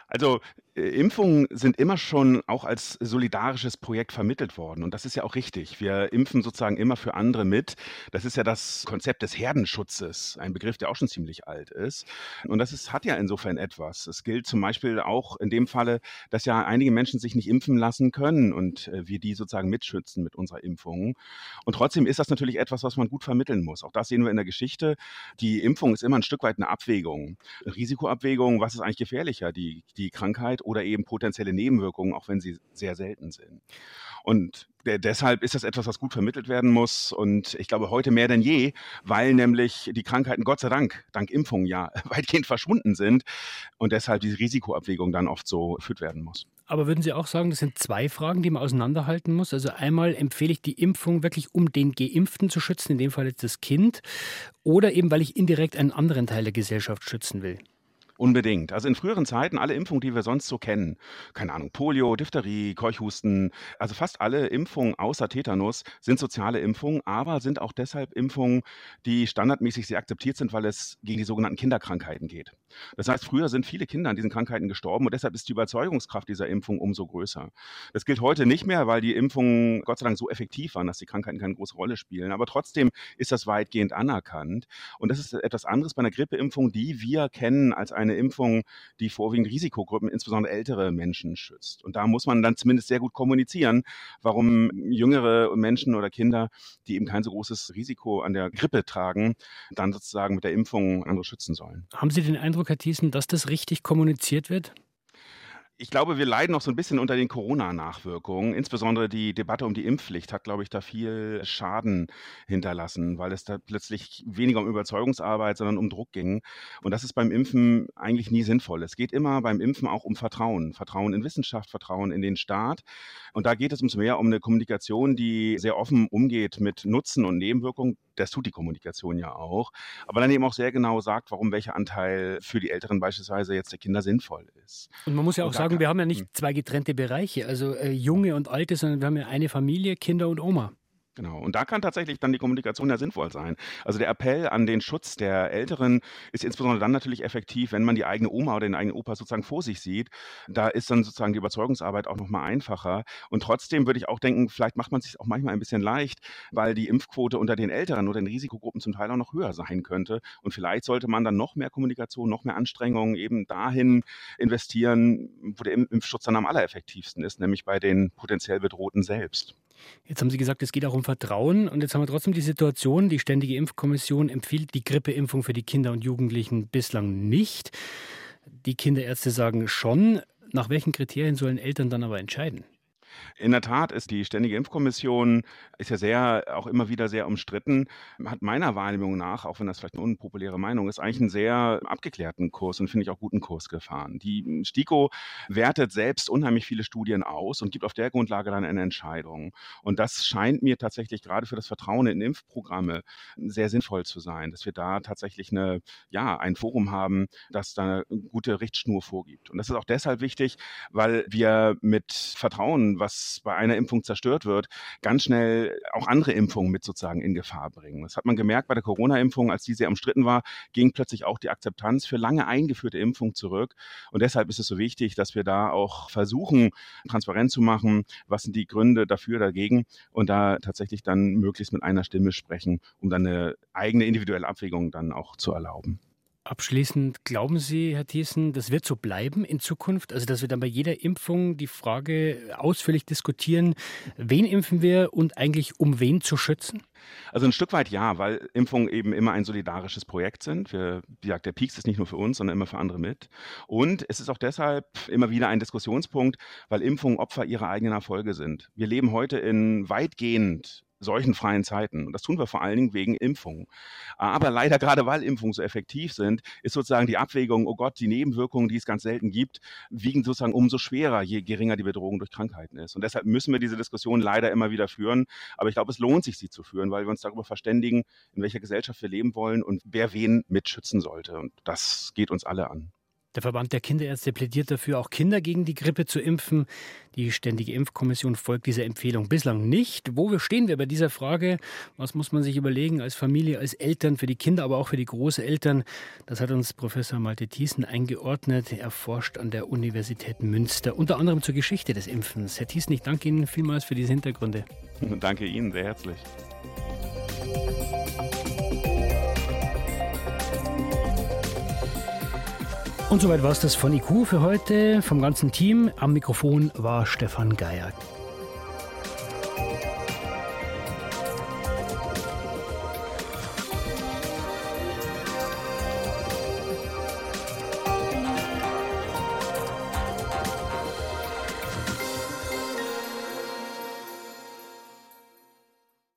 Also 0.09 0.39
äh, 0.75 0.81
Impfungen 0.81 1.47
sind 1.51 1.77
immer 1.77 1.97
schon 1.97 2.41
auch 2.47 2.63
als 2.65 2.97
solidarisches 2.99 3.77
Projekt 3.77 4.11
vermittelt 4.11 4.57
worden. 4.57 4.83
Und 4.83 4.93
das 4.93 5.05
ist 5.05 5.15
ja 5.15 5.23
auch 5.23 5.35
richtig. 5.35 5.79
Wir 5.79 6.11
impfen 6.11 6.41
sozusagen 6.41 6.77
immer 6.77 6.95
für 6.95 7.13
andere 7.13 7.45
mit. 7.45 7.75
Das 8.11 8.25
ist 8.25 8.35
ja 8.37 8.43
das 8.43 8.83
Konzept 8.85 9.21
des 9.21 9.37
Herdenschutzes, 9.37 10.37
ein 10.39 10.53
Begriff, 10.53 10.77
der 10.77 10.89
auch 10.89 10.95
schon 10.95 11.07
ziemlich 11.07 11.47
alt 11.47 11.69
ist. 11.69 12.05
Und 12.47 12.59
das 12.59 12.73
ist, 12.73 12.91
hat 12.91 13.05
ja 13.05 13.15
insofern 13.15 13.57
etwas. 13.57 14.07
Es 14.07 14.23
gilt 14.23 14.47
zum 14.47 14.61
Beispiel 14.61 14.99
auch 14.99 15.37
in 15.37 15.49
dem 15.49 15.67
Falle, 15.67 15.99
dass 16.29 16.45
ja 16.45 16.65
einige 16.65 16.91
Menschen 16.91 17.19
sich 17.19 17.35
nicht 17.35 17.47
impfen 17.47 17.77
lassen 17.77 18.11
können 18.11 18.53
und 18.53 18.87
äh, 18.89 19.07
wir 19.07 19.19
die 19.19 19.35
sozusagen 19.35 19.69
mitschützen 19.69 20.23
mit 20.23 20.35
unserer 20.35 20.63
Impfung. 20.63 21.15
Und 21.65 21.73
trotzdem 21.73 22.07
ist 22.07 22.19
das 22.19 22.29
natürlich 22.29 22.57
etwas, 22.57 22.83
was 22.83 22.97
man 22.97 23.09
gut 23.09 23.23
vermitteln 23.23 23.63
muss. 23.63 23.83
Auch 23.83 23.91
das 23.91 24.07
sehen 24.07 24.23
wir 24.23 24.31
in 24.31 24.37
der 24.37 24.45
Geschichte. 24.45 24.95
Die 25.39 25.61
Impfung 25.61 25.93
ist 25.93 26.03
immer 26.03 26.17
ein 26.17 26.23
Stück 26.23 26.43
weit 26.43 26.57
eine 26.57 26.69
Abwägung. 26.69 27.37
Eine 27.65 27.75
Risikoabwägung, 27.75 28.59
was 28.59 28.73
ist 28.73 28.81
eigentlich 28.81 28.97
gefährlicher? 28.97 29.51
Die 29.51 29.83
die 29.99 30.09
Krankheit 30.09 30.63
oder 30.63 30.83
eben 30.83 31.03
potenzielle 31.03 31.53
Nebenwirkungen, 31.53 32.13
auch 32.13 32.27
wenn 32.27 32.39
sie 32.39 32.57
sehr 32.73 32.95
selten 32.95 33.31
sind. 33.31 33.61
Und 34.23 34.67
deshalb 34.85 35.43
ist 35.43 35.55
das 35.55 35.63
etwas, 35.63 35.85
was 35.85 35.99
gut 35.99 36.13
vermittelt 36.13 36.47
werden 36.47 36.71
muss. 36.71 37.11
Und 37.11 37.55
ich 37.55 37.67
glaube, 37.67 37.89
heute 37.89 38.11
mehr 38.11 38.27
denn 38.27 38.41
je, 38.41 38.73
weil 39.03 39.33
nämlich 39.33 39.91
die 39.93 40.03
Krankheiten 40.03 40.43
Gott 40.43 40.59
sei 40.59 40.69
Dank, 40.69 41.05
dank 41.11 41.31
Impfung 41.31 41.65
ja 41.65 41.91
weitgehend 42.05 42.45
verschwunden 42.45 42.95
sind 42.95 43.23
und 43.77 43.91
deshalb 43.91 44.21
diese 44.21 44.39
Risikoabwägung 44.39 45.11
dann 45.11 45.27
oft 45.27 45.47
so 45.47 45.73
geführt 45.73 46.01
werden 46.01 46.23
muss. 46.23 46.47
Aber 46.65 46.87
würden 46.87 47.01
Sie 47.01 47.13
auch 47.13 47.27
sagen, 47.27 47.49
das 47.49 47.59
sind 47.59 47.77
zwei 47.77 48.09
Fragen, 48.09 48.43
die 48.43 48.51
man 48.51 48.61
auseinanderhalten 48.61 49.33
muss? 49.33 49.53
Also 49.53 49.69
einmal 49.69 50.13
empfehle 50.13 50.51
ich 50.51 50.61
die 50.61 50.73
Impfung 50.73 51.23
wirklich, 51.23 51.53
um 51.53 51.71
den 51.71 51.93
Geimpften 51.93 52.49
zu 52.49 52.59
schützen, 52.59 52.93
in 52.93 52.97
dem 52.99 53.11
Fall 53.11 53.25
jetzt 53.25 53.43
das 53.43 53.61
Kind, 53.61 54.01
oder 54.63 54.93
eben, 54.93 55.09
weil 55.09 55.21
ich 55.21 55.35
indirekt 55.35 55.75
einen 55.75 55.91
anderen 55.91 56.27
Teil 56.27 56.43
der 56.43 56.53
Gesellschaft 56.53 57.09
schützen 57.09 57.41
will? 57.41 57.57
Unbedingt. 58.19 58.73
Also 58.73 58.89
in 58.89 58.95
früheren 58.95 59.25
Zeiten 59.25 59.57
alle 59.57 59.75
Impfungen, 59.75 60.01
die 60.01 60.13
wir 60.13 60.23
sonst 60.23 60.47
so 60.47 60.57
kennen, 60.57 60.97
keine 61.33 61.53
Ahnung, 61.53 61.71
Polio, 61.71 62.17
Diphtherie, 62.17 62.75
Keuchhusten, 62.75 63.51
also 63.79 63.95
fast 63.95 64.19
alle 64.19 64.47
Impfungen 64.47 64.93
außer 64.95 65.29
Tetanus 65.29 65.83
sind 66.01 66.19
soziale 66.19 66.59
Impfungen, 66.59 66.99
aber 67.05 67.39
sind 67.39 67.61
auch 67.61 67.71
deshalb 67.71 68.11
Impfungen, 68.11 68.63
die 69.05 69.25
standardmäßig 69.25 69.87
sehr 69.87 69.99
akzeptiert 69.99 70.35
sind, 70.35 70.51
weil 70.51 70.65
es 70.65 70.97
gegen 71.01 71.19
die 71.19 71.23
sogenannten 71.23 71.55
Kinderkrankheiten 71.55 72.27
geht. 72.27 72.51
Das 72.95 73.07
heißt, 73.07 73.25
früher 73.25 73.49
sind 73.49 73.65
viele 73.65 73.85
Kinder 73.85 74.09
an 74.09 74.15
diesen 74.15 74.29
Krankheiten 74.29 74.67
gestorben 74.67 75.05
und 75.05 75.13
deshalb 75.13 75.35
ist 75.35 75.47
die 75.47 75.53
Überzeugungskraft 75.53 76.27
dieser 76.27 76.47
Impfung 76.47 76.79
umso 76.79 77.05
größer. 77.05 77.49
Das 77.93 78.05
gilt 78.05 78.21
heute 78.21 78.45
nicht 78.45 78.65
mehr, 78.65 78.87
weil 78.87 79.01
die 79.01 79.15
Impfungen 79.15 79.81
Gott 79.81 79.99
sei 79.99 80.05
Dank 80.05 80.17
so 80.17 80.29
effektiv 80.29 80.75
waren, 80.75 80.87
dass 80.87 80.97
die 80.97 81.05
Krankheiten 81.05 81.39
keine 81.39 81.55
große 81.55 81.75
Rolle 81.75 81.97
spielen. 81.97 82.31
Aber 82.31 82.45
trotzdem 82.45 82.89
ist 83.17 83.31
das 83.31 83.47
weitgehend 83.47 83.93
anerkannt. 83.93 84.67
Und 84.97 85.09
das 85.09 85.19
ist 85.19 85.33
etwas 85.33 85.65
anderes 85.65 85.93
bei 85.93 86.01
einer 86.01 86.11
Grippeimpfung, 86.11 86.71
die 86.71 87.01
wir 87.01 87.29
kennen 87.29 87.73
als 87.73 87.91
eine 87.91 88.15
Impfung, 88.15 88.63
die 88.99 89.09
vorwiegend 89.09 89.47
Risikogruppen, 89.47 90.09
insbesondere 90.09 90.53
ältere 90.53 90.91
Menschen 90.91 91.35
schützt. 91.35 91.83
Und 91.83 91.95
da 91.95 92.07
muss 92.07 92.25
man 92.25 92.41
dann 92.41 92.55
zumindest 92.55 92.87
sehr 92.87 92.99
gut 92.99 93.13
kommunizieren, 93.13 93.83
warum 94.21 94.71
jüngere 94.91 95.55
Menschen 95.55 95.95
oder 95.95 96.09
Kinder, 96.09 96.49
die 96.87 96.95
eben 96.95 97.05
kein 97.05 97.23
so 97.23 97.31
großes 97.31 97.73
Risiko 97.75 98.21
an 98.21 98.33
der 98.33 98.51
Grippe 98.51 98.83
tragen, 98.85 99.35
dann 99.71 99.93
sozusagen 99.93 100.35
mit 100.35 100.43
der 100.43 100.53
Impfung 100.53 101.05
andere 101.05 101.23
schützen 101.23 101.55
sollen. 101.55 101.87
Haben 101.93 102.09
Sie 102.09 102.21
den 102.21 102.37
Eindruck, 102.37 102.58
Thiessen, 102.63 103.11
dass 103.11 103.27
das 103.27 103.49
richtig 103.49 103.83
kommuniziert 103.83 104.49
wird? 104.49 104.73
ich 105.81 105.89
glaube, 105.89 106.17
wir 106.17 106.25
leiden 106.25 106.51
noch 106.51 106.59
so 106.59 106.71
ein 106.71 106.75
bisschen 106.75 106.99
unter 106.99 107.15
den 107.15 107.29
Corona-Nachwirkungen. 107.29 108.53
Insbesondere 108.53 109.07
die 109.07 109.33
Debatte 109.33 109.65
um 109.65 109.73
die 109.73 109.85
Impfpflicht 109.85 110.33
hat, 110.33 110.43
glaube 110.43 110.61
ich, 110.61 110.69
da 110.69 110.81
viel 110.81 111.39
Schaden 111.45 112.07
hinterlassen, 112.47 113.17
weil 113.17 113.31
es 113.31 113.45
da 113.45 113.57
plötzlich 113.59 114.25
weniger 114.27 114.59
um 114.59 114.67
Überzeugungsarbeit, 114.67 115.55
sondern 115.55 115.77
um 115.77 115.89
Druck 115.89 116.11
ging. 116.11 116.41
Und 116.83 116.91
das 116.91 117.05
ist 117.05 117.13
beim 117.13 117.31
Impfen 117.31 117.87
eigentlich 117.95 118.29
nie 118.29 118.43
sinnvoll. 118.43 118.83
Es 118.83 118.97
geht 118.97 119.13
immer 119.13 119.41
beim 119.41 119.61
Impfen 119.61 119.87
auch 119.87 120.03
um 120.03 120.17
Vertrauen. 120.17 120.73
Vertrauen 120.73 121.13
in 121.13 121.23
Wissenschaft, 121.23 121.69
Vertrauen 121.69 122.11
in 122.11 122.21
den 122.21 122.35
Staat. 122.35 122.81
Und 123.31 123.45
da 123.45 123.55
geht 123.55 123.71
es 123.71 123.81
umso 123.81 123.99
mehr 123.99 124.19
um 124.19 124.25
eine 124.25 124.41
Kommunikation, 124.41 125.15
die 125.15 125.57
sehr 125.59 125.77
offen 125.77 126.09
umgeht 126.11 126.59
mit 126.59 126.83
Nutzen 126.83 127.23
und 127.23 127.37
Nebenwirkungen. 127.37 127.97
Das 128.19 128.31
tut 128.31 128.45
die 128.45 128.51
Kommunikation 128.51 129.17
ja 129.17 129.33
auch. 129.33 129.71
Aber 130.07 130.21
dann 130.21 130.31
eben 130.31 130.43
auch 130.43 130.53
sehr 130.53 130.71
genau 130.71 130.99
sagt, 131.01 131.31
warum 131.31 131.51
welcher 131.51 131.75
Anteil 131.75 132.39
für 132.41 132.59
die 132.59 132.69
Älteren 132.69 132.99
beispielsweise 132.99 133.53
jetzt 133.55 133.71
der 133.71 133.79
Kinder 133.79 134.01
sinnvoll 134.01 134.47
ist. 134.65 134.89
Und 135.05 135.15
man 135.15 135.25
muss 135.25 135.37
ja 135.37 135.45
auch 135.45 135.53
sagen, 135.53 135.79
wir 135.79 135.87
haben 135.87 135.99
ja 135.99 136.05
nicht 136.05 136.21
hm. 136.21 136.27
zwei 136.33 136.53
getrennte 136.53 136.93
Bereiche, 136.93 137.47
also 137.47 137.73
äh, 137.75 137.91
junge 137.91 138.35
und 138.35 138.47
alte, 138.47 138.75
sondern 138.75 139.01
wir 139.01 139.07
haben 139.07 139.17
ja 139.17 139.27
eine 139.27 139.49
Familie, 139.49 139.95
Kinder 139.95 140.27
und 140.29 140.39
Oma. 140.39 140.73
Genau. 141.19 141.37
Und 141.39 141.53
da 141.53 141.65
kann 141.65 141.81
tatsächlich 141.81 142.17
dann 142.21 142.31
die 142.31 142.37
Kommunikation 142.37 142.89
ja 142.89 142.97
sinnvoll 142.97 143.29
sein. 143.29 143.57
Also 143.83 143.99
der 143.99 144.07
Appell 144.07 144.47
an 144.47 144.65
den 144.65 144.79
Schutz 144.79 145.17
der 145.17 145.51
Älteren 145.51 145.99
ist 146.31 146.45
insbesondere 146.45 146.79
dann 146.79 146.91
natürlich 146.91 147.25
effektiv, 147.25 147.73
wenn 147.73 147.83
man 147.83 147.95
die 147.95 148.05
eigene 148.05 148.29
Oma 148.29 148.55
oder 148.55 148.65
den 148.65 148.73
eigenen 148.73 148.95
Opa 148.95 149.17
sozusagen 149.17 149.43
vor 149.43 149.61
sich 149.61 149.81
sieht. 149.81 150.07
Da 150.47 150.69
ist 150.69 150.89
dann 150.89 151.03
sozusagen 151.03 151.33
die 151.33 151.37
Überzeugungsarbeit 151.39 152.07
auch 152.07 152.15
nochmal 152.15 152.45
einfacher. 152.45 153.03
Und 153.29 153.43
trotzdem 153.43 153.85
würde 153.85 153.97
ich 153.97 154.07
auch 154.07 154.19
denken, 154.19 154.47
vielleicht 154.47 154.77
macht 154.77 154.93
man 154.93 154.99
es 154.99 155.07
sich 155.07 155.19
auch 155.19 155.25
manchmal 155.25 155.51
ein 155.53 155.59
bisschen 155.59 155.81
leicht, 155.81 156.19
weil 156.53 156.73
die 156.73 156.87
Impfquote 156.87 157.37
unter 157.37 157.57
den 157.57 157.69
Älteren 157.69 158.07
oder 158.07 158.21
den 158.21 158.27
Risikogruppen 158.27 158.79
zum 158.79 158.93
Teil 158.93 159.11
auch 159.11 159.17
noch 159.17 159.33
höher 159.33 159.51
sein 159.51 159.83
könnte. 159.83 160.21
Und 160.41 160.53
vielleicht 160.53 160.85
sollte 160.85 161.09
man 161.09 161.25
dann 161.25 161.35
noch 161.35 161.55
mehr 161.55 161.69
Kommunikation, 161.69 162.29
noch 162.29 162.45
mehr 162.45 162.55
Anstrengungen 162.55 163.15
eben 163.15 163.45
dahin 163.45 164.03
investieren, 164.37 165.31
wo 165.41 165.65
der 165.65 165.73
Impfschutz 165.73 166.23
dann 166.23 166.37
am 166.37 166.45
allereffektivsten 166.45 167.25
ist, 167.25 167.41
nämlich 167.41 167.65
bei 167.65 167.77
den 167.77 168.11
potenziell 168.11 168.61
Bedrohten 168.61 169.03
selbst. 169.03 169.58
Jetzt 170.05 170.21
haben 170.21 170.29
Sie 170.29 170.37
gesagt, 170.37 170.63
es 170.63 170.71
geht 170.71 170.85
auch 170.85 170.93
um 170.93 171.03
Vertrauen. 171.03 171.67
Und 171.67 171.81
jetzt 171.81 171.93
haben 171.93 172.01
wir 172.01 172.07
trotzdem 172.07 172.33
die 172.33 172.41
Situation, 172.41 173.09
die 173.09 173.19
Ständige 173.19 173.55
Impfkommission 173.55 174.29
empfiehlt 174.29 174.73
die 174.73 174.83
Grippeimpfung 174.83 175.43
für 175.43 175.53
die 175.53 175.63
Kinder 175.63 175.91
und 175.91 176.03
Jugendlichen 176.03 176.67
bislang 176.67 177.27
nicht. 177.29 177.71
Die 178.65 178.75
Kinderärzte 178.75 179.31
sagen 179.31 179.67
schon. 179.67 180.21
Nach 180.51 180.69
welchen 180.69 180.91
Kriterien 180.91 181.35
sollen 181.35 181.57
Eltern 181.59 181.89
dann 181.89 182.03
aber 182.03 182.19
entscheiden? 182.19 182.63
In 183.37 183.51
der 183.51 183.61
Tat 183.61 183.91
ist 183.91 184.11
die 184.11 184.25
Ständige 184.25 184.55
Impfkommission 184.55 185.43
ist 185.77 185.89
ja 185.89 185.97
sehr, 185.97 186.43
auch 186.53 186.67
immer 186.67 186.89
wieder 186.89 187.07
sehr 187.07 187.27
umstritten, 187.27 187.87
hat 188.25 188.41
meiner 188.41 188.75
Wahrnehmung 188.75 189.17
nach, 189.17 189.45
auch 189.45 189.59
wenn 189.59 189.67
das 189.67 189.79
vielleicht 189.79 189.95
eine 189.95 190.03
unpopuläre 190.03 190.59
Meinung 190.59 190.89
ist, 190.89 190.99
eigentlich 190.99 191.21
einen 191.21 191.29
sehr 191.29 191.81
abgeklärten 191.85 192.51
Kurs 192.51 192.79
und 192.79 192.89
finde 192.89 193.03
ich 193.03 193.09
auch 193.09 193.19
guten 193.19 193.39
Kurs 193.39 193.69
gefahren. 193.69 194.19
Die 194.19 194.61
STIKO 194.65 195.09
wertet 195.47 195.91
selbst 195.91 196.29
unheimlich 196.29 196.65
viele 196.65 196.83
Studien 196.83 197.23
aus 197.23 197.61
und 197.61 197.71
gibt 197.71 197.85
auf 197.85 197.93
der 197.93 198.11
Grundlage 198.11 198.51
dann 198.51 198.65
eine 198.65 198.81
Entscheidung. 198.81 199.53
Und 199.83 199.99
das 199.99 200.25
scheint 200.25 200.61
mir 200.63 200.77
tatsächlich 200.77 201.21
gerade 201.21 201.45
für 201.47 201.55
das 201.55 201.67
Vertrauen 201.67 202.07
in 202.07 202.21
Impfprogramme 202.21 203.01
sehr 203.37 203.69
sinnvoll 203.69 204.05
zu 204.05 204.19
sein, 204.19 204.51
dass 204.51 204.65
wir 204.65 204.73
da 204.73 204.99
tatsächlich 204.99 205.51
eine, 205.51 205.81
ja, 206.09 206.37
ein 206.37 206.55
Forum 206.55 206.91
haben, 206.91 207.27
das 207.51 207.73
da 207.73 207.83
eine 207.83 208.03
gute 208.31 208.61
Richtschnur 208.61 209.01
vorgibt. 209.01 209.49
Und 209.49 209.57
das 209.57 209.69
ist 209.69 209.75
auch 209.75 209.85
deshalb 209.85 210.21
wichtig, 210.21 210.57
weil 210.91 211.25
wir 211.29 211.75
mit 211.81 212.11
Vertrauen, 212.13 212.99
was 212.99 213.08
bei 213.43 213.55
einer 213.55 213.75
Impfung 213.75 214.03
zerstört 214.03 214.45
wird, 214.45 214.67
ganz 215.01 215.23
schnell 215.23 215.79
auch 215.93 216.07
andere 216.07 216.31
Impfungen 216.31 216.71
mit 216.71 216.83
sozusagen 216.83 217.21
in 217.21 217.33
Gefahr 217.33 217.69
bringen. 217.69 218.03
Das 218.03 218.17
hat 218.17 218.25
man 218.25 218.35
gemerkt 218.35 218.67
bei 218.67 218.73
der 218.73 218.83
Corona-Impfung, 218.83 219.51
als 219.51 219.63
die 219.63 219.73
sehr 219.73 219.87
umstritten 219.87 220.25
war, 220.25 220.43
ging 220.73 220.91
plötzlich 220.91 221.25
auch 221.25 221.39
die 221.39 221.49
Akzeptanz 221.49 222.05
für 222.05 222.17
lange 222.17 222.47
eingeführte 222.47 222.99
Impfungen 222.99 223.35
zurück. 223.35 223.75
Und 224.11 224.21
deshalb 224.21 224.49
ist 224.49 224.59
es 224.59 224.67
so 224.67 224.77
wichtig, 224.77 225.15
dass 225.15 225.35
wir 225.35 225.43
da 225.43 225.69
auch 225.69 226.09
versuchen, 226.09 226.71
transparent 227.07 227.51
zu 227.51 227.61
machen, 227.61 228.05
was 228.27 228.43
sind 228.43 228.55
die 228.55 228.65
Gründe 228.65 229.07
dafür, 229.07 229.39
dagegen 229.39 229.85
und 230.11 230.29
da 230.29 230.57
tatsächlich 230.59 231.03
dann 231.03 231.35
möglichst 231.35 231.73
mit 231.73 231.83
einer 231.83 232.03
Stimme 232.03 232.31
sprechen, 232.31 232.81
um 232.99 233.09
dann 233.09 233.25
eine 233.25 233.55
eigene 233.73 234.05
individuelle 234.05 234.47
Abwägung 234.47 234.91
dann 234.91 235.11
auch 235.11 235.35
zu 235.35 235.53
erlauben. 235.53 235.99
Abschließend, 236.49 237.25
glauben 237.25 237.59
Sie, 237.59 237.95
Herr 237.95 238.07
Thiessen, 238.07 238.53
das 238.53 238.71
wird 238.71 238.83
so 238.83 238.95
bleiben 238.95 239.45
in 239.45 239.59
Zukunft? 239.59 240.11
Also, 240.11 240.25
dass 240.25 240.41
wir 240.41 240.47
dann 240.47 240.59
bei 240.59 240.65
jeder 240.65 241.03
Impfung 241.03 241.57
die 241.57 241.67
Frage 241.67 242.39
ausführlich 242.57 243.05
diskutieren, 243.05 243.75
wen 244.17 244.45
impfen 244.45 244.81
wir 244.81 245.09
und 245.13 245.37
eigentlich 245.37 245.79
um 245.79 245.99
wen 245.99 246.21
zu 246.21 246.37
schützen? 246.37 246.81
Also 247.31 247.45
ein 247.45 247.51
Stück 247.51 247.71
weit 247.71 247.89
ja, 247.89 248.17
weil 248.17 248.49
Impfungen 248.55 248.89
eben 248.89 249.13
immer 249.13 249.31
ein 249.31 249.45
solidarisches 249.45 250.05
Projekt 250.05 250.41
sind. 250.41 250.73
Wir, 250.73 251.03
wie 251.21 251.27
gesagt, 251.27 251.45
der 251.45 251.51
Peaks 251.51 251.77
ist 251.77 251.85
nicht 251.85 251.97
nur 251.97 252.07
für 252.07 252.17
uns, 252.17 252.37
sondern 252.37 252.57
immer 252.57 252.65
für 252.65 252.79
andere 252.79 252.97
mit. 252.97 253.29
Und 253.67 254.03
es 254.09 254.19
ist 254.19 254.29
auch 254.29 254.39
deshalb 254.39 254.87
immer 255.07 255.29
wieder 255.29 255.49
ein 255.49 255.59
Diskussionspunkt, 255.59 256.37
weil 256.67 256.81
Impfungen 256.81 257.19
Opfer 257.19 257.45
ihrer 257.45 257.69
eigenen 257.69 257.93
Erfolge 257.93 258.33
sind. 258.33 258.69
Wir 258.73 258.87
leben 258.87 259.11
heute 259.11 259.37
in 259.37 259.87
weitgehend 259.87 260.83
solchen 260.99 261.33
freien 261.33 261.63
Zeiten. 261.63 262.07
Und 262.07 262.13
das 262.13 262.21
tun 262.21 262.37
wir 262.37 262.47
vor 262.47 262.61
allen 262.61 262.77
Dingen 262.77 262.93
wegen 262.93 263.15
Impfungen. 263.15 263.67
Aber 264.17 264.49
leider, 264.49 264.79
gerade 264.79 265.05
weil 265.05 265.23
Impfungen 265.23 265.53
so 265.53 265.61
effektiv 265.61 266.13
sind, 266.13 266.41
ist 266.63 266.73
sozusagen 266.73 267.07
die 267.07 267.17
Abwägung, 267.17 267.67
oh 267.67 267.75
Gott, 267.75 267.99
die 267.99 268.07
Nebenwirkungen, 268.07 268.69
die 268.69 268.75
es 268.75 268.85
ganz 268.85 269.03
selten 269.03 269.31
gibt, 269.31 269.59
wiegen 269.89 270.23
sozusagen 270.23 270.53
umso 270.53 270.77
schwerer, 270.77 271.21
je 271.21 271.41
geringer 271.41 271.75
die 271.75 271.83
Bedrohung 271.83 272.19
durch 272.19 272.31
Krankheiten 272.31 272.77
ist. 272.77 272.95
Und 272.95 273.03
deshalb 273.03 273.25
müssen 273.25 273.51
wir 273.51 273.59
diese 273.59 273.77
Diskussion 273.77 274.21
leider 274.21 274.51
immer 274.51 274.71
wieder 274.71 274.87
führen. 274.87 275.25
Aber 275.57 275.69
ich 275.69 275.75
glaube, 275.75 275.91
es 275.91 275.99
lohnt 275.99 276.23
sich, 276.23 276.37
sie 276.37 276.49
zu 276.49 276.63
führen, 276.63 276.91
weil 276.91 277.05
wir 277.05 277.09
uns 277.09 277.21
darüber 277.21 277.43
verständigen, 277.43 278.03
in 278.33 278.43
welcher 278.43 278.59
Gesellschaft 278.59 279.01
wir 279.01 279.09
leben 279.09 279.35
wollen 279.35 279.63
und 279.63 279.81
wer 279.85 280.13
wen 280.13 280.43
mitschützen 280.47 281.01
sollte. 281.01 281.37
Und 281.37 281.53
das 281.63 282.11
geht 282.13 282.31
uns 282.31 282.43
alle 282.43 282.69
an. 282.69 282.91
Der 283.35 283.43
Verband 283.43 283.73
der 283.73 283.79
Kinderärzte 283.79 284.33
plädiert 284.33 284.71
dafür, 284.71 284.97
auch 284.97 285.11
Kinder 285.11 285.39
gegen 285.39 285.63
die 285.63 285.75
Grippe 285.75 286.05
zu 286.05 286.19
impfen. 286.19 286.65
Die 287.15 287.31
Ständige 287.31 287.73
Impfkommission 287.73 288.35
folgt 288.35 288.65
dieser 288.65 288.85
Empfehlung 288.85 289.29
bislang 289.29 289.69
nicht. 289.69 290.15
Wo 290.15 290.39
stehen 290.39 290.67
wir 290.67 290.77
bei 290.77 290.87
dieser 290.87 291.11
Frage? 291.11 291.57
Was 291.95 292.15
muss 292.15 292.31
man 292.31 292.41
sich 292.41 292.57
überlegen 292.57 293.01
als 293.01 293.13
Familie, 293.13 293.59
als 293.59 293.75
Eltern, 293.75 294.17
für 294.17 294.25
die 294.25 294.35
Kinder, 294.35 294.63
aber 294.63 294.77
auch 294.77 294.87
für 294.87 294.97
die 294.97 295.05
Großeltern? 295.05 295.83
Das 296.25 296.41
hat 296.41 296.49
uns 296.49 296.73
Professor 296.73 297.19
Malte 297.19 297.47
Thiessen 297.47 297.85
eingeordnet. 297.85 298.73
Er 298.73 298.89
forscht 298.89 299.37
an 299.37 299.51
der 299.51 299.69
Universität 299.69 300.41
Münster, 300.41 300.97
unter 300.97 301.19
anderem 301.19 301.43
zur 301.43 301.53
Geschichte 301.53 301.93
des 301.93 302.07
Impfens. 302.07 302.59
Herr 302.59 302.67
Thiessen, 302.67 302.93
ich 302.93 303.01
danke 303.01 303.27
Ihnen 303.27 303.45
vielmals 303.45 303.83
für 303.83 303.95
diese 303.95 304.11
Hintergründe. 304.11 304.65
Danke 305.19 305.45
Ihnen 305.45 305.71
sehr 305.71 305.83
herzlich. 305.83 306.17
Und 313.09 313.23
soweit 313.23 313.41
war 313.41 313.51
es 313.51 313.59
das 313.59 313.73
von 313.73 313.91
IQ 313.91 314.27
für 314.27 314.41
heute, 314.41 315.01
vom 315.01 315.19
ganzen 315.19 315.51
Team. 315.51 315.89
Am 315.97 316.13
Mikrofon 316.13 316.71
war 316.75 317.07
Stefan 317.07 317.57
Geier. 317.57 317.91